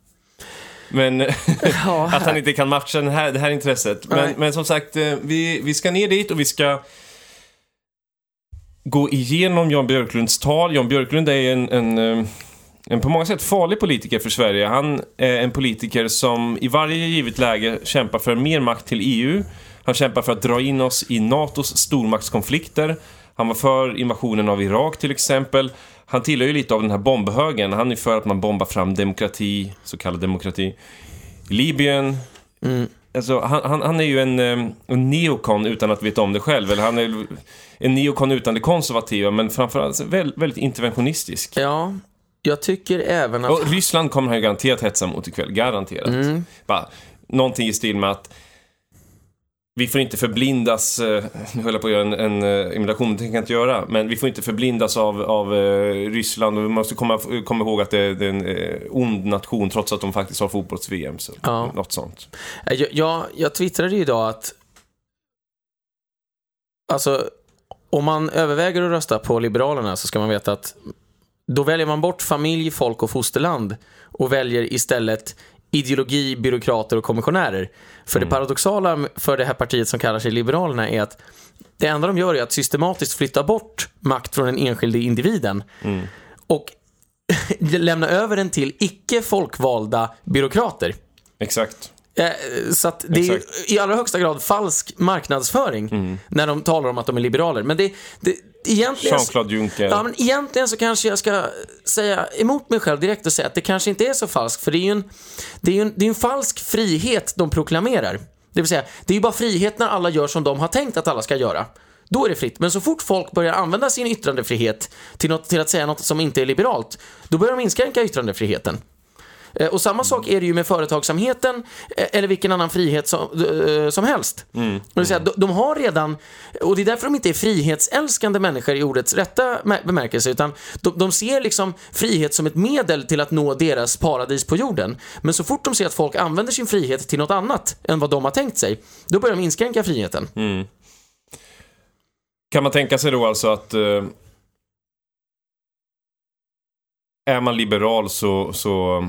[0.88, 1.20] Men
[2.12, 4.08] att han inte kan matcha den här, det här intresset.
[4.08, 6.82] Men, men som sagt, eh, vi, vi ska ner dit och vi ska
[8.84, 10.74] gå igenom Jan Björklunds tal.
[10.74, 12.26] Jan Björklund är en, en, eh,
[12.90, 14.66] en på många sätt farlig politiker för Sverige.
[14.66, 19.44] Han är en politiker som i varje givet läge kämpar för mer makt till EU.
[19.84, 22.96] Han kämpar för att dra in oss i NATOs stormaktskonflikter.
[23.34, 25.72] Han var för invasionen av Irak till exempel.
[26.06, 27.72] Han tillhör ju lite av den här bombhögen.
[27.72, 30.74] Han är för att man bombar fram demokrati, så kallad demokrati,
[31.50, 32.16] i Libyen.
[32.62, 32.86] Mm.
[33.14, 36.40] Alltså, han, han, han är ju en, eh, en neokon utan att veta om det
[36.40, 36.70] själv.
[36.70, 37.26] Eller han är
[37.78, 41.56] en neokon utan det konservativa, men framförallt väldigt, väldigt interventionistisk.
[41.56, 41.92] ja,
[42.46, 43.50] jag tycker även att...
[43.50, 45.52] Och Ryssland kommer han ju garanterat hetsa mot ikväll.
[45.52, 46.08] Garanterat.
[46.08, 46.44] Mm.
[46.66, 46.88] Bara,
[47.28, 48.34] någonting i stil med att
[49.76, 53.12] vi får inte förblindas, eh, nu höll jag på att göra en, en eh, imitation,
[53.12, 56.64] det tänker jag inte göra, men vi får inte förblindas av, av eh, Ryssland och
[56.64, 60.00] vi måste komma, komma ihåg att det, det är en eh, ond nation trots att
[60.00, 61.18] de faktiskt har fotbolls-VM.
[61.18, 61.72] Så, Ja.
[61.74, 62.36] Något sånt.
[62.66, 64.54] Jag, jag, jag twittrade ju idag att...
[66.92, 67.30] Alltså,
[67.90, 70.74] om man överväger att rösta på Liberalerna så ska man veta att
[71.52, 75.36] då väljer man bort familj, folk och fosterland och väljer istället
[75.70, 77.70] ideologi, byråkrater och kommissionärer.
[78.06, 81.18] För det paradoxala för det här partiet som kallar sig Liberalerna är att
[81.76, 85.64] det enda de gör är att systematiskt flytta bort makt från den enskilde individen
[86.46, 86.64] och
[87.60, 90.94] lämna över den till icke folkvalda byråkrater.
[91.38, 91.92] Exakt.
[92.18, 92.30] Eh,
[92.72, 93.70] Så att det är Exakt.
[93.70, 97.62] i allra högsta grad falsk marknadsföring när de talar om att de är liberaler.
[97.62, 98.36] Men det, det
[98.68, 99.18] egentligen...
[99.18, 99.84] Jean-Claude Juncker.
[99.84, 101.44] Ja, men egentligen så kanske jag ska
[101.84, 104.70] säga emot mig själv direkt och säga att det kanske inte är så falskt, för
[104.70, 105.04] det är ju en,
[105.60, 108.20] det är ju en, det är en falsk frihet de proklamerar.
[108.52, 110.96] Det vill säga, det är ju bara frihet när alla gör som de har tänkt
[110.96, 111.66] att alla ska göra.
[112.08, 112.58] Då är det fritt.
[112.58, 116.20] Men så fort folk börjar använda sin yttrandefrihet till, något, till att säga något som
[116.20, 116.98] inte är liberalt,
[117.28, 118.78] då börjar de inskränka yttrandefriheten.
[119.54, 121.62] Eh, Och samma sak är det ju med företagsamheten
[121.96, 124.46] eh, eller vilken annan frihet som, eh, som helst.
[124.94, 126.16] Det vill säga, de, de har redan,
[126.60, 130.52] och det är därför de inte är frihetsälskande människor i ordets rätta mä- bemärkelse, utan
[130.80, 134.96] de, de ser liksom frihet som ett medel till att nå deras paradis på jorden.
[135.22, 138.10] Men så fort de ser att folk använder sin frihet till något annat än vad
[138.10, 140.28] de har tänkt sig, då börjar de inskränka friheten.
[142.50, 144.04] Kan man tänka sig då alltså att eh,
[147.30, 149.04] är man liberal så, så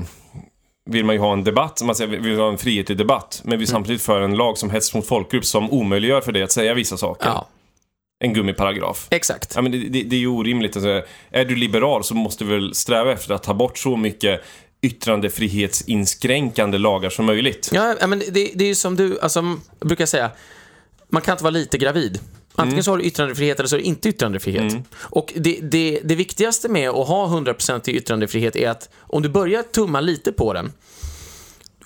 [0.86, 3.52] vill man ju ha en debatt, man säger, vill ha en frihet i debatt, men
[3.52, 3.60] Mm.
[3.60, 6.74] vi samtidigt för en lag som hets mot folkgrupp som omöjliggör för dig att säga
[6.74, 7.26] vissa saker.
[7.26, 7.48] Ja,
[8.24, 9.06] En gummiparagraf.
[9.10, 9.52] exakt.
[9.54, 10.76] Ja, men det, det, det är ju orimligt.
[10.76, 14.40] Alltså, är du liberal så måste du väl sträva efter att ta bort så mycket
[14.82, 17.70] yttrandefrihetsinskränkande lagar som möjligt.
[17.72, 20.30] Ja, men det, det är ju som du, alltså, brukar säga,
[21.08, 22.18] man kan inte vara lite gravid.
[22.56, 24.74] Antingen så har du yttrandefrihet eller så har du inte yttrandefrihet.
[24.96, 29.28] Och det, det, det viktigaste med att ha 100% i yttrandefrihet är att om du
[29.28, 30.72] börjar tumma lite på den,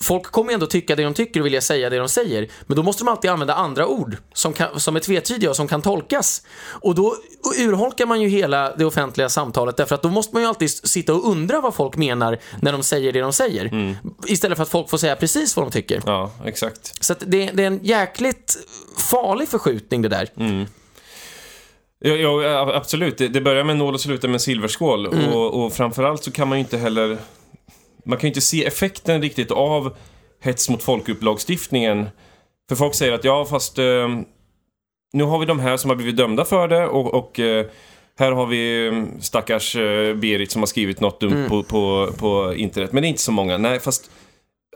[0.01, 2.83] Folk kommer ändå tycka det de tycker och vilja säga det de säger, men då
[2.83, 6.41] måste de alltid använda andra ord som, kan, som är tvetydiga och som kan tolkas.
[6.81, 7.15] Och då
[7.59, 11.13] urholkar man ju hela det offentliga samtalet, därför att då måste man ju alltid sitta
[11.13, 13.95] och undra vad folk menar när de säger det de säger.
[14.27, 16.01] Istället för att folk får säga precis vad de tycker.
[16.05, 17.03] Ja, exakt.
[17.03, 18.57] Så det, det är en jäkligt
[19.11, 20.29] farlig förskjutning det där.
[22.03, 23.17] Ja, ja, absolut.
[23.17, 25.07] Det, börjar med nål och slutar med silverskål.
[25.07, 27.17] Och, och framförallt så kan man ju inte heller...
[28.03, 29.95] Man kan ju inte se effekten riktigt av
[30.43, 32.09] hets mot folkgrupp-lagstiftningen.
[32.69, 34.07] För folk säger att ja, fast eh,
[35.13, 37.65] nu har vi de här som har blivit dömda för det och, och eh,
[38.19, 42.53] här har vi eh, stackars eh, Berit som har skrivit något dumt på, på, på
[42.55, 42.91] internet.
[42.91, 43.57] Men det är inte så många.
[43.57, 44.11] Nej, fast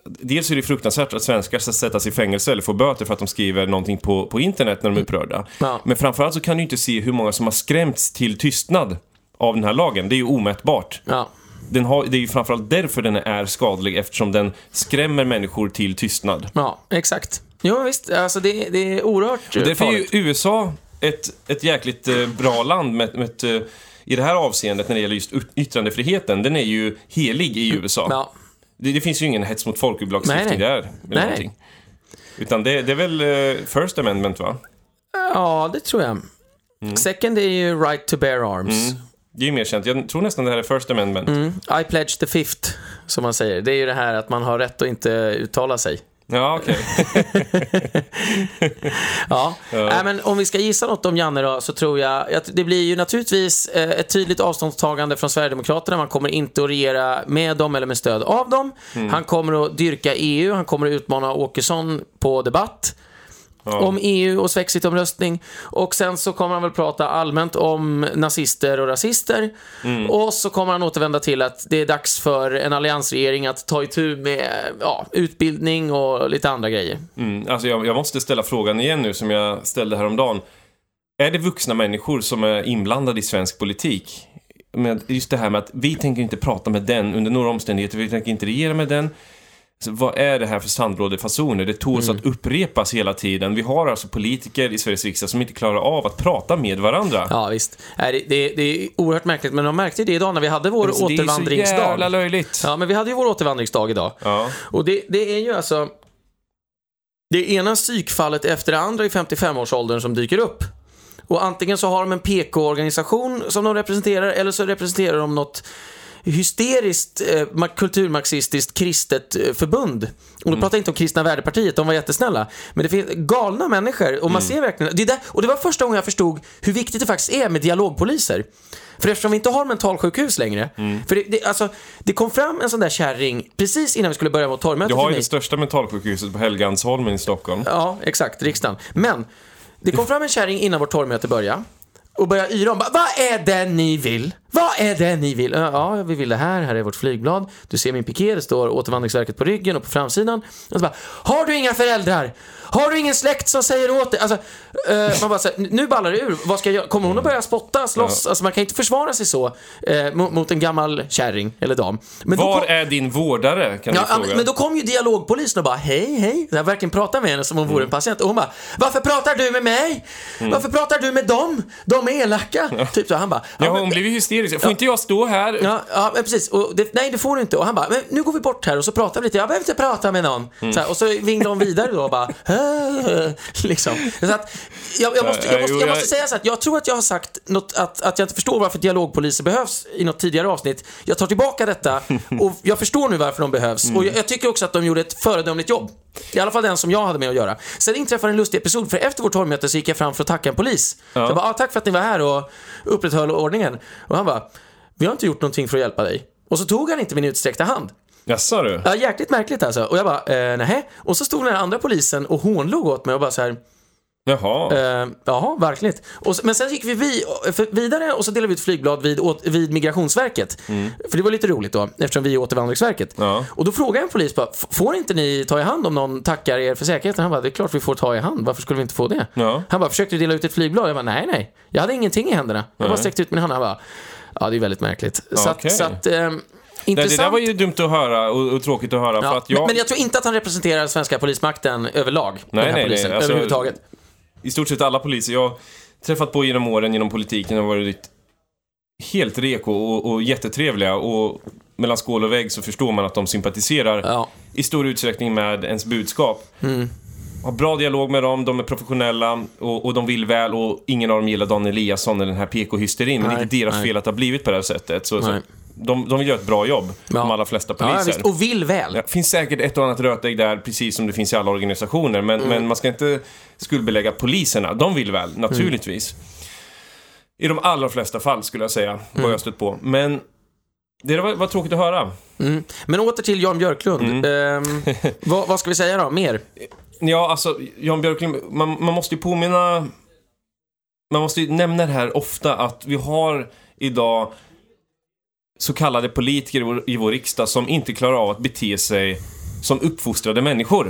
[0.09, 3.19] Dels är det fruktansvärt att svenskar ska sättas i fängelse eller få böter för att
[3.19, 5.45] de skriver någonting på, på internet när de är upprörda.
[5.59, 5.81] Ja.
[5.83, 8.97] Men framförallt så kan du inte se hur många som har skrämts till tystnad
[9.37, 10.09] av den här lagen.
[10.09, 11.01] Det är ju omätbart.
[11.05, 11.29] Ja.
[11.69, 15.95] Den har, det är ju framförallt därför den är skadlig, eftersom den skrämmer människor till
[15.95, 16.49] tystnad.
[16.53, 17.41] Ja, exakt.
[17.61, 18.09] Jo, visst.
[18.11, 20.05] Alltså, det, det är oerhört Och därför är ju.
[20.11, 23.59] USA ett, ett jäkligt eh, bra land med, med ett, eh,
[24.05, 26.43] i det här avseendet när det gäller just yt- yttrandefriheten.
[26.43, 28.07] Den är ju helig i USA.
[28.09, 28.31] Ja.
[28.77, 30.77] Det, det finns ju ingen hets mot folkgrupplagstiftning där.
[30.77, 31.51] Eller Nej, någonting.
[32.37, 34.57] Utan det, det är väl eh, First Amendment, va?
[35.33, 36.17] ja, det tror jag.
[36.81, 36.95] Mm.
[36.95, 38.91] Second är ju right to bear arms.
[39.37, 39.85] Det är ju mer känt.
[39.85, 41.27] Jag tror nästan det här är First Amendment.
[41.27, 41.53] Mm.
[41.81, 42.69] I pledge the fifth,
[43.07, 43.61] som man säger.
[43.61, 45.99] Det är ju det här att man har rätt att inte uttala sig.
[46.27, 46.77] Ja, okej.
[49.29, 49.55] Ja.
[49.71, 52.63] Nej, men om vi ska gissa något om Janne då, så tror jag att det
[52.63, 55.97] blir ju naturligtvis eh, ett tydligt avståndstagande från Sverigedemokraterna.
[55.97, 58.71] Man kommer inte att regera med dem eller med stöd av dem.
[59.11, 62.95] Han kommer att dyrka EU, han kommer att utmana Åkesson på debatt.
[63.65, 65.41] Om EU och Svexitomröstning.
[65.61, 69.49] Och sen så kommer han väl prata allmänt om nazister och rasister.
[70.09, 73.83] Och så kommer han återvända till att det är dags för en alliansregering att ta
[73.83, 74.49] itu med
[74.79, 76.97] ja, utbildning och lite andra grejer.
[77.17, 80.41] Mm, alltså jag, jag måste ställa frågan igen nu som jag ställde häromdagen.
[81.17, 84.27] Är det vuxna människor som är inblandade i svensk politik?
[84.73, 87.97] Med just det här med att vi tänker inte prata med den under några omständigheter,
[87.97, 89.09] vi tänker inte regera med den.
[89.87, 91.65] Vad är det här för sandlådefasoner?
[91.65, 93.55] Det tåls att upprepas hela tiden.
[93.55, 97.27] Vi har alltså politiker i Sveriges riksdag som inte klarar av att prata med varandra.
[97.29, 97.79] Ja, visst.
[97.97, 100.87] Det, det, det är oerhört märkligt, men man märkte det idag när vi hade vår
[100.87, 101.77] Alltså, det är så återvandringsdag.
[101.77, 102.61] jävla löjligt.
[102.63, 104.11] Ja, men vi hade ju vår återvandringsdag idag.
[104.23, 104.49] Ja.
[104.55, 105.89] Och det, det är ju alltså
[107.29, 110.63] det ena psykfallet efter det andra i 55-årsåldern som dyker upp.
[111.27, 115.63] Och antingen så har de en PK-organisation som de representerar, eller så representerar de något
[116.31, 120.07] hysteriskt eh, ma- kulturmarxistiskt kristet eh, förbund.
[120.45, 122.47] Och då pratar jag inte om Kristna Värdepartiet, de var jättesnälla.
[122.73, 125.55] Men det finns galna människor och man ser verkligen, det är där, och det var
[125.55, 128.45] första gången jag förstod hur viktigt det faktiskt är med dialogpoliser.
[128.99, 130.69] För eftersom vi inte har mentalsjukhus längre,
[131.07, 134.29] för det, det, alltså, det kom fram en sån där kärring precis innan vi skulle
[134.29, 137.63] börja vårt torgmöte Du har ju det största mentalsjukhuset på Helgeandsholmen i Stockholm.
[137.65, 138.77] Ja, exakt, riksdagen.
[138.93, 139.25] Men
[139.81, 141.63] det kom fram en kärring innan vårt torgmöte började
[142.17, 144.33] och började yra om, vad är det ni vill?
[144.55, 145.51] Vad är det ni vill?
[145.51, 147.49] Ja, vi vill det här, här är vårt flygblad.
[147.67, 150.39] Du ser min piké, det står Återvandringsverket på ryggen och på framsidan.
[150.69, 152.33] Och så bara, har du inga föräldrar?
[152.67, 154.19] Har du ingen släkt som säger åt dig?
[154.19, 154.37] Alltså,
[154.89, 156.37] eh, man bara så här, nu ballar det ur.
[156.45, 156.87] Vad ska jag göra?
[156.87, 158.27] Kommer hon att börja spotta, slåss?
[158.27, 159.55] Alltså man kan inte försvara sig så
[159.87, 161.99] eh, mot, en gammal kärring eller dam.
[162.23, 163.77] Men Var kom- är din vårdare?
[163.77, 164.35] Kan Ja, ja, fråga.
[164.35, 166.47] men- då kom ju dialogpolisen och bara hej, hej.
[166.51, 167.87] Jag verkligen prata med henne som om hon vore Mm.
[167.87, 168.21] en patient.
[168.21, 170.05] Och hon bara, varför pratar du med mig?
[170.39, 171.61] Varför pratar du med dem?
[171.85, 172.69] De är elaka.
[172.93, 173.15] Typ så.
[173.15, 174.44] Han bara, Ja, hon blev ju hysterisk.
[174.59, 175.59] Får inte jag stå här?
[175.63, 176.47] Ja, ja men precis.
[176.49, 177.57] Och det, nej, det får du inte.
[177.57, 179.37] Och han bara, men nu går vi bort här och så pratar vi lite.
[179.37, 180.49] Jag behöver inte prata med någon.
[180.59, 180.73] Mm.
[180.73, 182.29] Så här, och så vinglar de vidare då och bara,
[183.63, 184.11] liksom.
[184.19, 184.51] Så att,
[184.99, 186.95] jag, jag, måste, jag, Ja, måste, jag- måste säga så att jag tror att jag
[186.95, 190.83] har sagt något, att, att jag inte förstår varför dialogpoliser behövs i något tidigare avsnitt.
[191.03, 192.01] Jag tar tillbaka detta
[192.41, 193.85] och jag förstår nu varför de behövs.
[193.85, 193.97] Mm.
[193.97, 195.91] Och jag, jag tycker också att de gjorde ett föredömligt jobb.
[196.33, 197.57] I alla fall den som jag hade med att göra.
[197.79, 200.27] Sen inträffade en lustig episod, för efter vårt torgmöte så gick jag fram för att
[200.27, 200.97] tacka en polis.
[201.13, 202.51] Så jag bara, ah, tack för att ni var här och
[202.83, 203.79] upprätthöll ordningen.
[204.07, 204.43] Och han bara,
[204.95, 206.23] vi har inte gjort någonting för att hjälpa dig.
[206.49, 207.89] Och så tog han inte min utsträckta hand.
[208.25, 208.81] Jaså du?
[208.85, 209.83] Ja, jäkligt märkligt alltså.
[209.83, 210.83] Och jag bara, eh, nähä?
[210.97, 213.55] Och så stod den här andra polisen och hånlog åt mig och bara så här,
[214.29, 214.73] Jaha.
[215.03, 216.01] eh, jaha, verkligt.
[216.15, 217.21] Och, men sen gick vi
[217.71, 220.61] vidare och så delade vi ut flygblad vid, vid Migrationsverket.
[221.09, 223.17] För det var lite roligt då, eftersom vi är Återvandringsverket.
[223.17, 223.29] Mm.
[223.29, 223.45] Ja.
[223.49, 226.23] Och då frågade en polis bara, "F- får inte ni ta i hand om någon
[226.23, 227.21] tackar er för säkerheten?
[227.21, 229.07] Han bara, det är klart vi får ta i hand, varför skulle vi inte få
[229.07, 229.27] det?
[229.33, 229.63] Ja.
[229.69, 230.89] Han bara, försökte du dela ut ett flygblad?
[230.89, 231.53] Jag bara, nej, nej.
[231.69, 232.63] Jag hade ingenting i händerna.
[232.77, 232.97] Jag bara Nej.
[232.97, 233.53] sträckte ut min hand.
[233.53, 233.79] Han bara,
[234.39, 235.21] ja det är väldigt märkligt.
[235.31, 235.71] Så att, Okej.
[235.71, 236.33] så att Det,
[236.85, 237.17] intressant.
[237.17, 239.49] det där var ju dumt att höra och, och tråkigt att höra Ja, för att
[239.49, 242.43] jag, men, men jag tror inte att han representerar svenska polismakten överlag.
[242.51, 243.75] den här nej, polisen, nej, alltså- överhuvudtaget.
[244.45, 245.51] I stort sett alla poliser jag
[246.05, 248.09] träffat på genom åren genom politiken har varit
[249.11, 251.41] helt reko och, och jättetrevliga och
[251.75, 254.29] mellan skål och vägg så förstår man att de sympatiserar Ja.
[254.53, 256.43] i stor utsträckning med ens budskap.
[257.43, 261.11] Har bra dialog med dem, de är professionella och, och de vill väl och ingen
[261.11, 263.21] av dem gillar Dan Eliasson eller den här PK-hysterin.
[263.21, 263.83] Men det är inte deras nej.
[263.83, 265.07] fel att det har blivit på det här sättet.
[265.07, 265.37] Så, så.
[265.75, 267.19] De, de vill göra ett bra jobb, Ja.
[267.19, 268.05] de allra flesta Ja, poliser.
[268.05, 268.21] visst.
[268.25, 268.93] Och vill väl.
[268.93, 272.21] Det finns säkert ett och annat rötägg där, precis som det finns i alla organisationer.
[272.21, 272.49] Men, Mm.
[272.49, 273.19] men man ska inte
[273.57, 274.73] skuldbelägga poliserna.
[274.73, 276.15] De vill väl, naturligtvis.
[277.39, 279.31] I de allra flesta fall, skulle jag säga, vad Mm.
[279.31, 279.77] jag stött på.
[279.81, 280.19] Men
[281.03, 282.11] det var, var tråkigt att höra.
[282.37, 282.63] Mm.
[282.85, 284.25] Men åter till Jan Björklund.
[284.25, 284.63] Mm.
[284.63, 284.81] Ehm,
[285.25, 286.09] vad, vad ska vi säga då?
[286.09, 286.39] Mer?
[286.99, 289.87] Ja, alltså, Jan Björklund, man, man måste ju påminna...
[291.11, 293.47] Man måste ju nämna det här ofta, att vi har
[293.77, 294.31] idag
[295.59, 299.17] så kallade politiker i vår, i vår riksdag som inte klarar av att bete sig
[299.61, 300.87] som uppfostrade människor.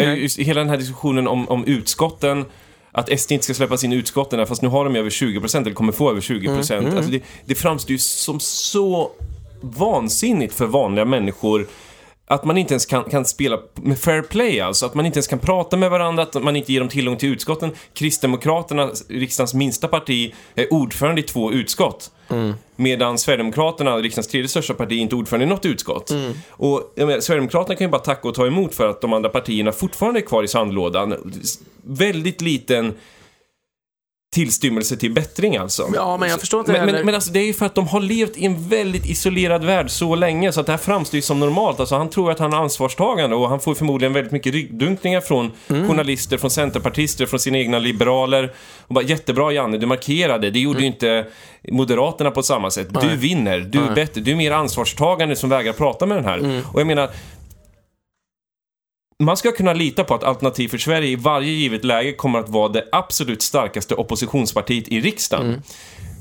[0.00, 0.28] Eh, Nej.
[0.38, 2.44] Hela den här diskussionen om, om utskotten,
[2.92, 5.72] att SD inte ska släppa in utskotten, fast nu har de ju över 20%, eller
[5.72, 6.96] kommer få över 20%.
[6.96, 9.10] Alltså det, det framstår ju som så
[9.60, 11.66] vansinnigt för vanliga människor
[12.30, 15.26] att man inte ens kan, kan spela med fair play, alltså att man inte ens
[15.26, 17.70] kan prata med varandra, att man inte ger dem tillgång till utskotten.
[17.94, 22.10] Kristdemokraterna, riksdagens minsta parti, är ordförande i två utskott.
[22.30, 22.54] Mm.
[22.76, 26.10] Medan Sverigedemokraterna, riksdagens tredje största parti, inte är ordförande i något utskott.
[26.50, 29.28] Och jag menar, Sverigedemokraterna kan ju bara tacka och ta emot för att de andra
[29.28, 31.32] partierna fortfarande är kvar i sandlådan.
[31.82, 32.94] Väldigt liten
[34.34, 35.88] tillstymmelse till bättring alltså.
[35.94, 37.88] Ja, men jag förstår inte Men, men, men alltså, det är ju för att de
[37.88, 41.22] har levt i en väldigt isolerad värld så länge så att det här framstår ju
[41.22, 41.80] som normalt.
[41.80, 45.50] Alltså, han tror att han är ansvarstagande och han får förmodligen väldigt mycket ryggdunkningar från
[45.68, 45.88] Mm.
[45.88, 48.52] journalister, från centerpartister, från sina egna liberaler.
[48.86, 50.50] Och bara, jättebra Janne, du markerade.
[50.50, 51.26] Det gjorde ju inte
[51.68, 52.88] Moderaterna på samma sätt.
[53.00, 53.94] Du vinner, du är Mm.
[53.94, 54.04] Nej.
[54.06, 56.38] bättre, du är mer ansvarstagande som vägrar prata med den här.
[56.38, 56.62] Mm.
[56.72, 57.10] Och jag menar,
[59.20, 62.48] man ska kunna lita på att Alternativ för Sverige i varje givet läge kommer att
[62.48, 65.46] vara det absolut starkaste oppositionspartiet i riksdagen.
[65.46, 65.62] Mm.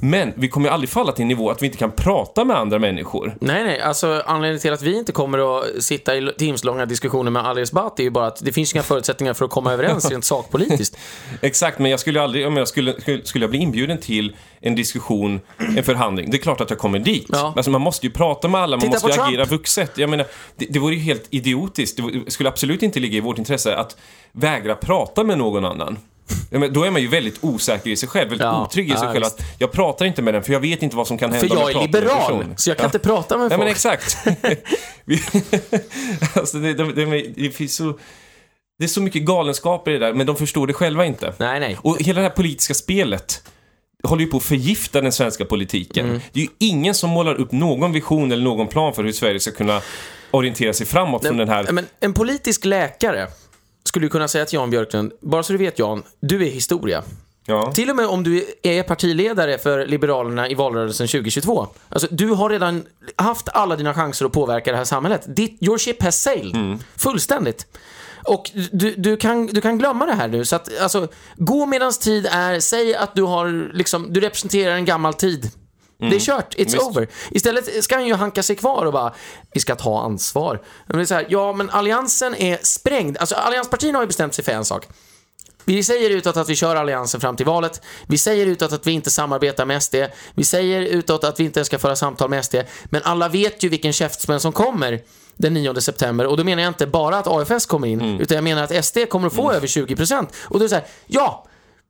[0.02, 2.58] Men vi kommer ju aldrig falla till en nivå att vi inte kan prata med
[2.58, 3.36] andra människor.
[3.42, 3.82] Nej, nej.
[3.82, 8.02] Alltså, anledningen till att vi inte kommer att sitta i timslånga diskussioner med Ali Esbati
[8.02, 10.98] är ju bara att det finns inga förutsättningar för att komma överens rent sakpolitiskt.
[11.42, 14.76] Exakt, men jag skulle aldrig, om jag skulle, skulle, skulle jag bli inbjuden till en
[14.76, 15.42] diskussion,
[15.78, 17.28] en förhandling, det är klart att jag kommer dit.
[17.30, 17.54] Ja.
[17.56, 19.98] Alltså man måste ju prata med alla, man Titta måste ju agera vuxet.
[19.98, 20.26] Jag menar,
[20.56, 22.00] det, det vore ju helt idiotiskt.
[22.26, 23.98] Det skulle absolut inte ligga i vårt intresse att
[24.32, 25.98] vägra prata med någon annan.
[26.52, 29.00] Men då är man ju väldigt osäker i sig själv, väldigt Ja, otrygg i sig
[29.04, 29.26] ja, själv.
[29.26, 31.56] Att jag pratar inte med den för jag vet inte vad som kan hända För
[31.56, 32.88] om jag är liberal, så jag kan Ja.
[32.88, 33.60] inte prata med Nej folk.
[33.60, 34.18] men exakt.
[36.36, 38.00] Alltså, det, det, det, det finns så...
[38.80, 41.34] Det är så mycket galenskaper i det där, men de förstår det själva inte.
[41.38, 41.78] Nej, nej.
[41.82, 43.44] Och hela det här politiska spelet
[44.04, 46.06] håller ju på att förgifta den svenska politiken.
[46.10, 46.20] Mm.
[46.34, 49.40] Det är ju ingen som målar upp någon vision eller någon plan för hur Sverige
[49.40, 49.82] ska kunna
[50.32, 51.72] orientera sig framåt från den här...
[51.72, 53.28] Men en politisk läkare
[53.84, 57.04] skulle ju kunna säga till Jan Björklund, bara så du vet Jan, du är historia.
[57.46, 57.72] Ja.
[57.72, 61.68] Till och med om du är partiledare för Liberalerna i valrörelsen 2022.
[61.90, 62.84] Alltså, du har redan
[63.16, 65.36] haft alla dina chanser att påverka det här samhället.
[65.36, 66.80] Ditt, your ship has sailed.
[66.98, 67.66] Fullständigt.
[68.24, 70.46] Och du, du, kan, du kan glömma det här nu.
[70.46, 74.86] Så att, alltså, gå medans tid är, säg att du har, liksom, du representerar en
[74.86, 75.52] gammal tid.
[76.00, 76.82] Det är kört, it's Visst.
[76.82, 77.08] over.
[77.32, 79.14] Istället ska han ju hanka sig kvar och bara,
[79.54, 80.62] vi ska ta ansvar.
[80.88, 83.18] Men det är så här, ja men alliansen är sprängd.
[83.18, 84.88] Alltså allianspartierna har ju bestämt sig för en sak.
[85.66, 87.82] Vi säger utåt att vi kör alliansen fram till valet.
[88.08, 89.96] Vi säger utåt att vi inte samarbetar med SD.
[90.36, 92.56] Vi säger utåt att vi inte ska föra samtal med SD.
[92.86, 95.02] Men alla vet ju vilken käftsmäll som kommer
[95.38, 96.26] den 9 september.
[96.26, 98.98] Och då menar jag inte bara att AFS kommer in, utan jag menar att SD
[99.10, 100.28] kommer att få över 20%.
[100.44, 101.46] Och då är det så här, ja,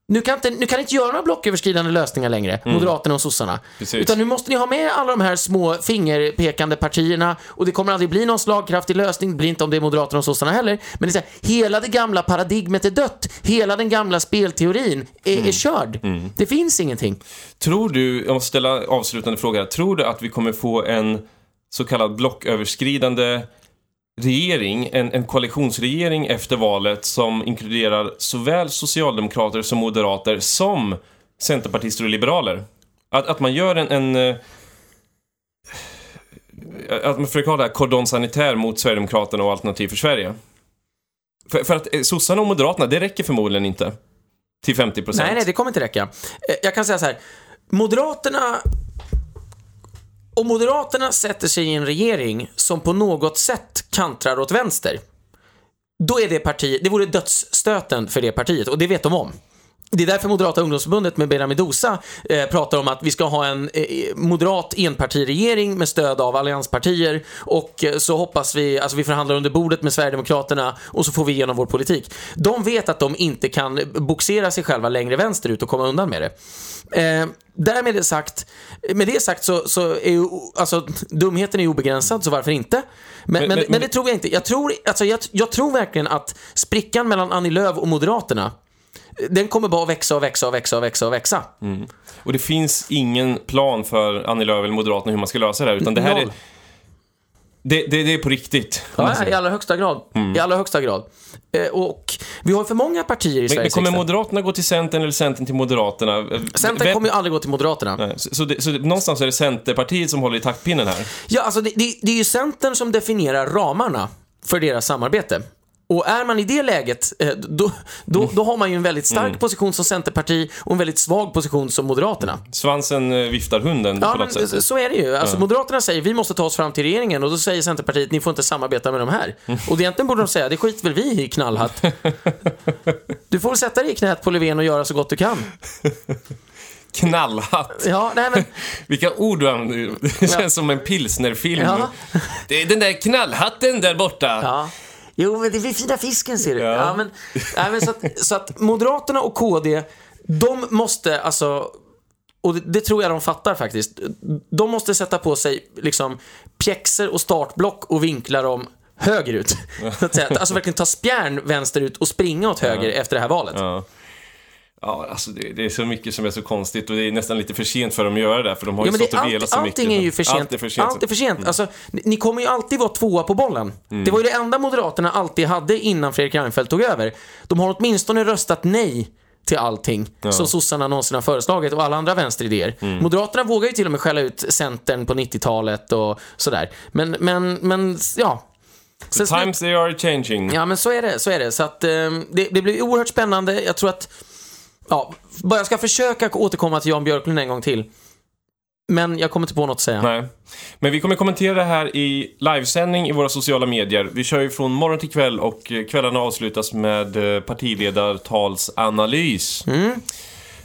[0.09, 3.59] nu kan, inte, nu kan ni inte göra några blocköverskridande lösningar längre, Moderaterna och sossarna.
[3.79, 4.01] Precis.
[4.01, 7.93] Utan nu måste ni ha med alla de här små fingerpekande partierna och det kommer
[7.93, 10.79] aldrig bli någon slagkraftig lösning, det blir inte om det är Moderaterna och sossarna heller.
[10.99, 15.47] Men det är här, hela det gamla paradigmet är dött, hela den gamla spelteorin är,
[15.47, 15.99] är körd.
[16.35, 17.19] Det finns ingenting.
[17.59, 21.19] Tror du, jag måste ställa avslutande fråga, tror du att vi kommer få en
[21.69, 23.41] så kallad blocköverskridande
[24.23, 30.95] regering, en, en koalitionsregering efter valet som inkluderar såväl socialdemokrater som moderater som
[31.41, 32.63] centerpartister och liberaler?
[33.11, 34.35] Att, att man gör en, en eh,
[37.03, 40.33] att man försöker ha det här cordon sanitär mot Sverigedemokraterna och Alternativ för Sverige.
[41.51, 43.91] För, för att eh, sossarna och moderaterna, det räcker förmodligen inte.
[44.65, 45.27] Till 50 procent.
[45.27, 46.01] Nej, nej, det kommer inte räcka.
[46.01, 47.17] Eh, jag kan säga så här.
[47.69, 48.57] Moderaterna...
[50.39, 54.99] Om Moderaterna sätter sig i en regering som på något sätt kantrar åt vänster,
[56.03, 59.31] då är det partiet, det vore dödsstöten för det partiet och det vet de om.
[59.91, 63.45] Det är därför Moderata ungdomsförbundet med Benjamin Dosa eh, pratar om att vi ska ha
[63.45, 69.03] en eh, moderat enpartiregering med stöd av allianspartier och eh, så hoppas vi, alltså vi
[69.03, 72.13] förhandlar under bordet med Sverigedemokraterna och så får vi igenom vår politik.
[72.35, 76.21] De vet att de inte kan boxera sig själva längre vänsterut och komma undan med
[76.21, 76.31] det.
[76.91, 78.45] Eh, därmed det sagt,
[78.95, 80.25] med det sagt så, så är ju,
[80.55, 82.81] alltså dumheten är ju obegränsad så varför inte?
[83.25, 84.33] Men, men, men, men- det tror jag inte.
[84.33, 88.51] Jag tror, alltså, jag, jag tror verkligen att sprickan mellan Annie Lööf och Moderaterna
[89.29, 91.43] den kommer bara växa och växa och växa och växa och växa.
[92.23, 95.71] Och det finns ingen plan för Annie Lööf eller Moderaterna hur man ska lösa det
[95.71, 96.25] här, utan det här är...
[96.25, 96.31] Noll.
[97.61, 98.85] Det, det, det är på riktigt.
[98.95, 100.01] Ja, i allra högsta grad.
[100.35, 101.03] I allra högsta grad.
[101.51, 102.13] Eh, och
[102.43, 103.99] vi har för många partier i Men, men Sveriges kommer riksdag.
[103.99, 106.17] Moderaterna gå till Centern eller Centern till Moderaterna?
[106.17, 107.95] Eh, Centern vem- kommer ju aldrig gå till Moderaterna.
[107.95, 111.07] Nej, Så, så, det, så det, någonstans är det Centerpartiet som håller i taktpinnen här.
[111.27, 114.07] Ja, alltså det, det, det är ju Centern som definierar ramarna
[114.45, 115.41] för deras samarbete.
[115.91, 117.71] Och är man i det läget, eh, då,
[118.05, 121.33] då, då har man ju en väldigt stark position som Centerparti och en väldigt svag
[121.33, 122.39] position som Moderaterna.
[122.51, 124.63] Svansen eh, viftar hunden Ja, på något sätt.
[124.63, 125.15] så är det ju.
[125.15, 128.19] Alltså, Moderaterna säger vi måste ta oss fram till regeringen och då säger Centerpartiet ni
[128.19, 129.35] får inte samarbeta med de här.
[129.69, 131.83] Och egentligen borde de säga det skiter väl vi i knallhatt.
[133.29, 135.37] Du får väl sätta dig i knät på Löfven och göra så gott du kan.
[136.91, 137.85] knallhatt.
[137.87, 138.43] Ja, nej men...
[138.87, 139.95] Vilka ord du använder.
[140.19, 141.63] Det känns som en pilsnerfilm.
[141.63, 141.89] Ja.
[142.47, 144.39] Det är den där knallhatten där borta.
[144.43, 144.69] Ja.
[145.21, 146.61] Jo, men det är fina fisken ser du.
[146.61, 146.73] Ja.
[146.73, 146.93] Ja.
[146.97, 147.11] men,
[147.55, 149.83] nej, men så, att, så att Moderaterna och KD,
[150.23, 151.71] de måste alltså
[152.41, 153.99] och det, det tror jag de fattar faktiskt.
[154.49, 156.17] De måste sätta på sig liksom
[156.57, 159.57] pjäxor och startblock och vinkla dem högerut.
[159.99, 160.27] Så att säga.
[160.27, 163.55] Alltså verkligen ta spjärn vänsterut och springa åt höger efter det här valet.
[163.57, 163.83] Ja.
[164.81, 167.37] Ja, alltså det, det är så mycket som är så konstigt och det är nästan
[167.37, 169.19] lite för sent för dem att göra det, för de har ju Ja, det, stått
[169.25, 169.79] och velat så mycket.
[169.79, 170.39] allting är ju för sent.
[170.39, 170.87] Allt är för sent.
[170.87, 171.47] Allt är för sent.
[171.47, 173.73] Alltså, ni, kommer ju alltid vara tvåa på bollen.
[173.91, 174.03] Mm.
[174.03, 177.13] Det var ju det enda Moderaterna alltid hade innan Fredrik Reinfeldt tog över.
[177.47, 179.11] De har åtminstone röstat nej
[179.45, 182.75] till allting som sossarna någonsin har föreslagit och alla andra vänsteridéer.
[182.79, 183.03] Mm.
[183.03, 186.69] Moderaterna vågar ju till och med skälla ut Centern på 90-talet och sådär.
[186.91, 188.45] Men, men, men, ja.
[189.09, 190.53] Slut- Times they are changing.
[190.53, 191.19] Ja, men så är det.
[191.19, 191.51] Så är det.
[191.51, 191.89] Så att, eh,
[192.31, 193.61] det, det blir oerhört spännande.
[193.61, 194.09] Jag tror att...
[194.89, 195.13] Ja,
[195.43, 197.83] bara jag ska försöka återkomma till Jan Björklund en gång till.
[198.87, 200.01] Men jag kommer inte på något att säga.
[200.01, 200.23] Nej.
[200.79, 204.09] Men vi kommer kommentera det här i livesändning i våra sociala medier.
[204.13, 209.65] Vi kör ju från morgon till kväll och eh, kvällarna avslutas med eh, partiledartalsanalys.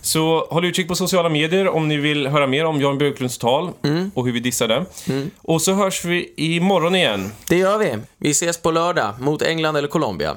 [0.01, 3.70] Så håll utkik på sociala medier om ni vill höra mer om Jan Björklunds tal
[4.14, 4.85] och hur vi dissar det.
[5.43, 7.33] Och så hörs vi imorgon igen.
[7.49, 7.97] Det gör vi.
[8.18, 10.37] Vi ses på lördag mot England eller Colombia.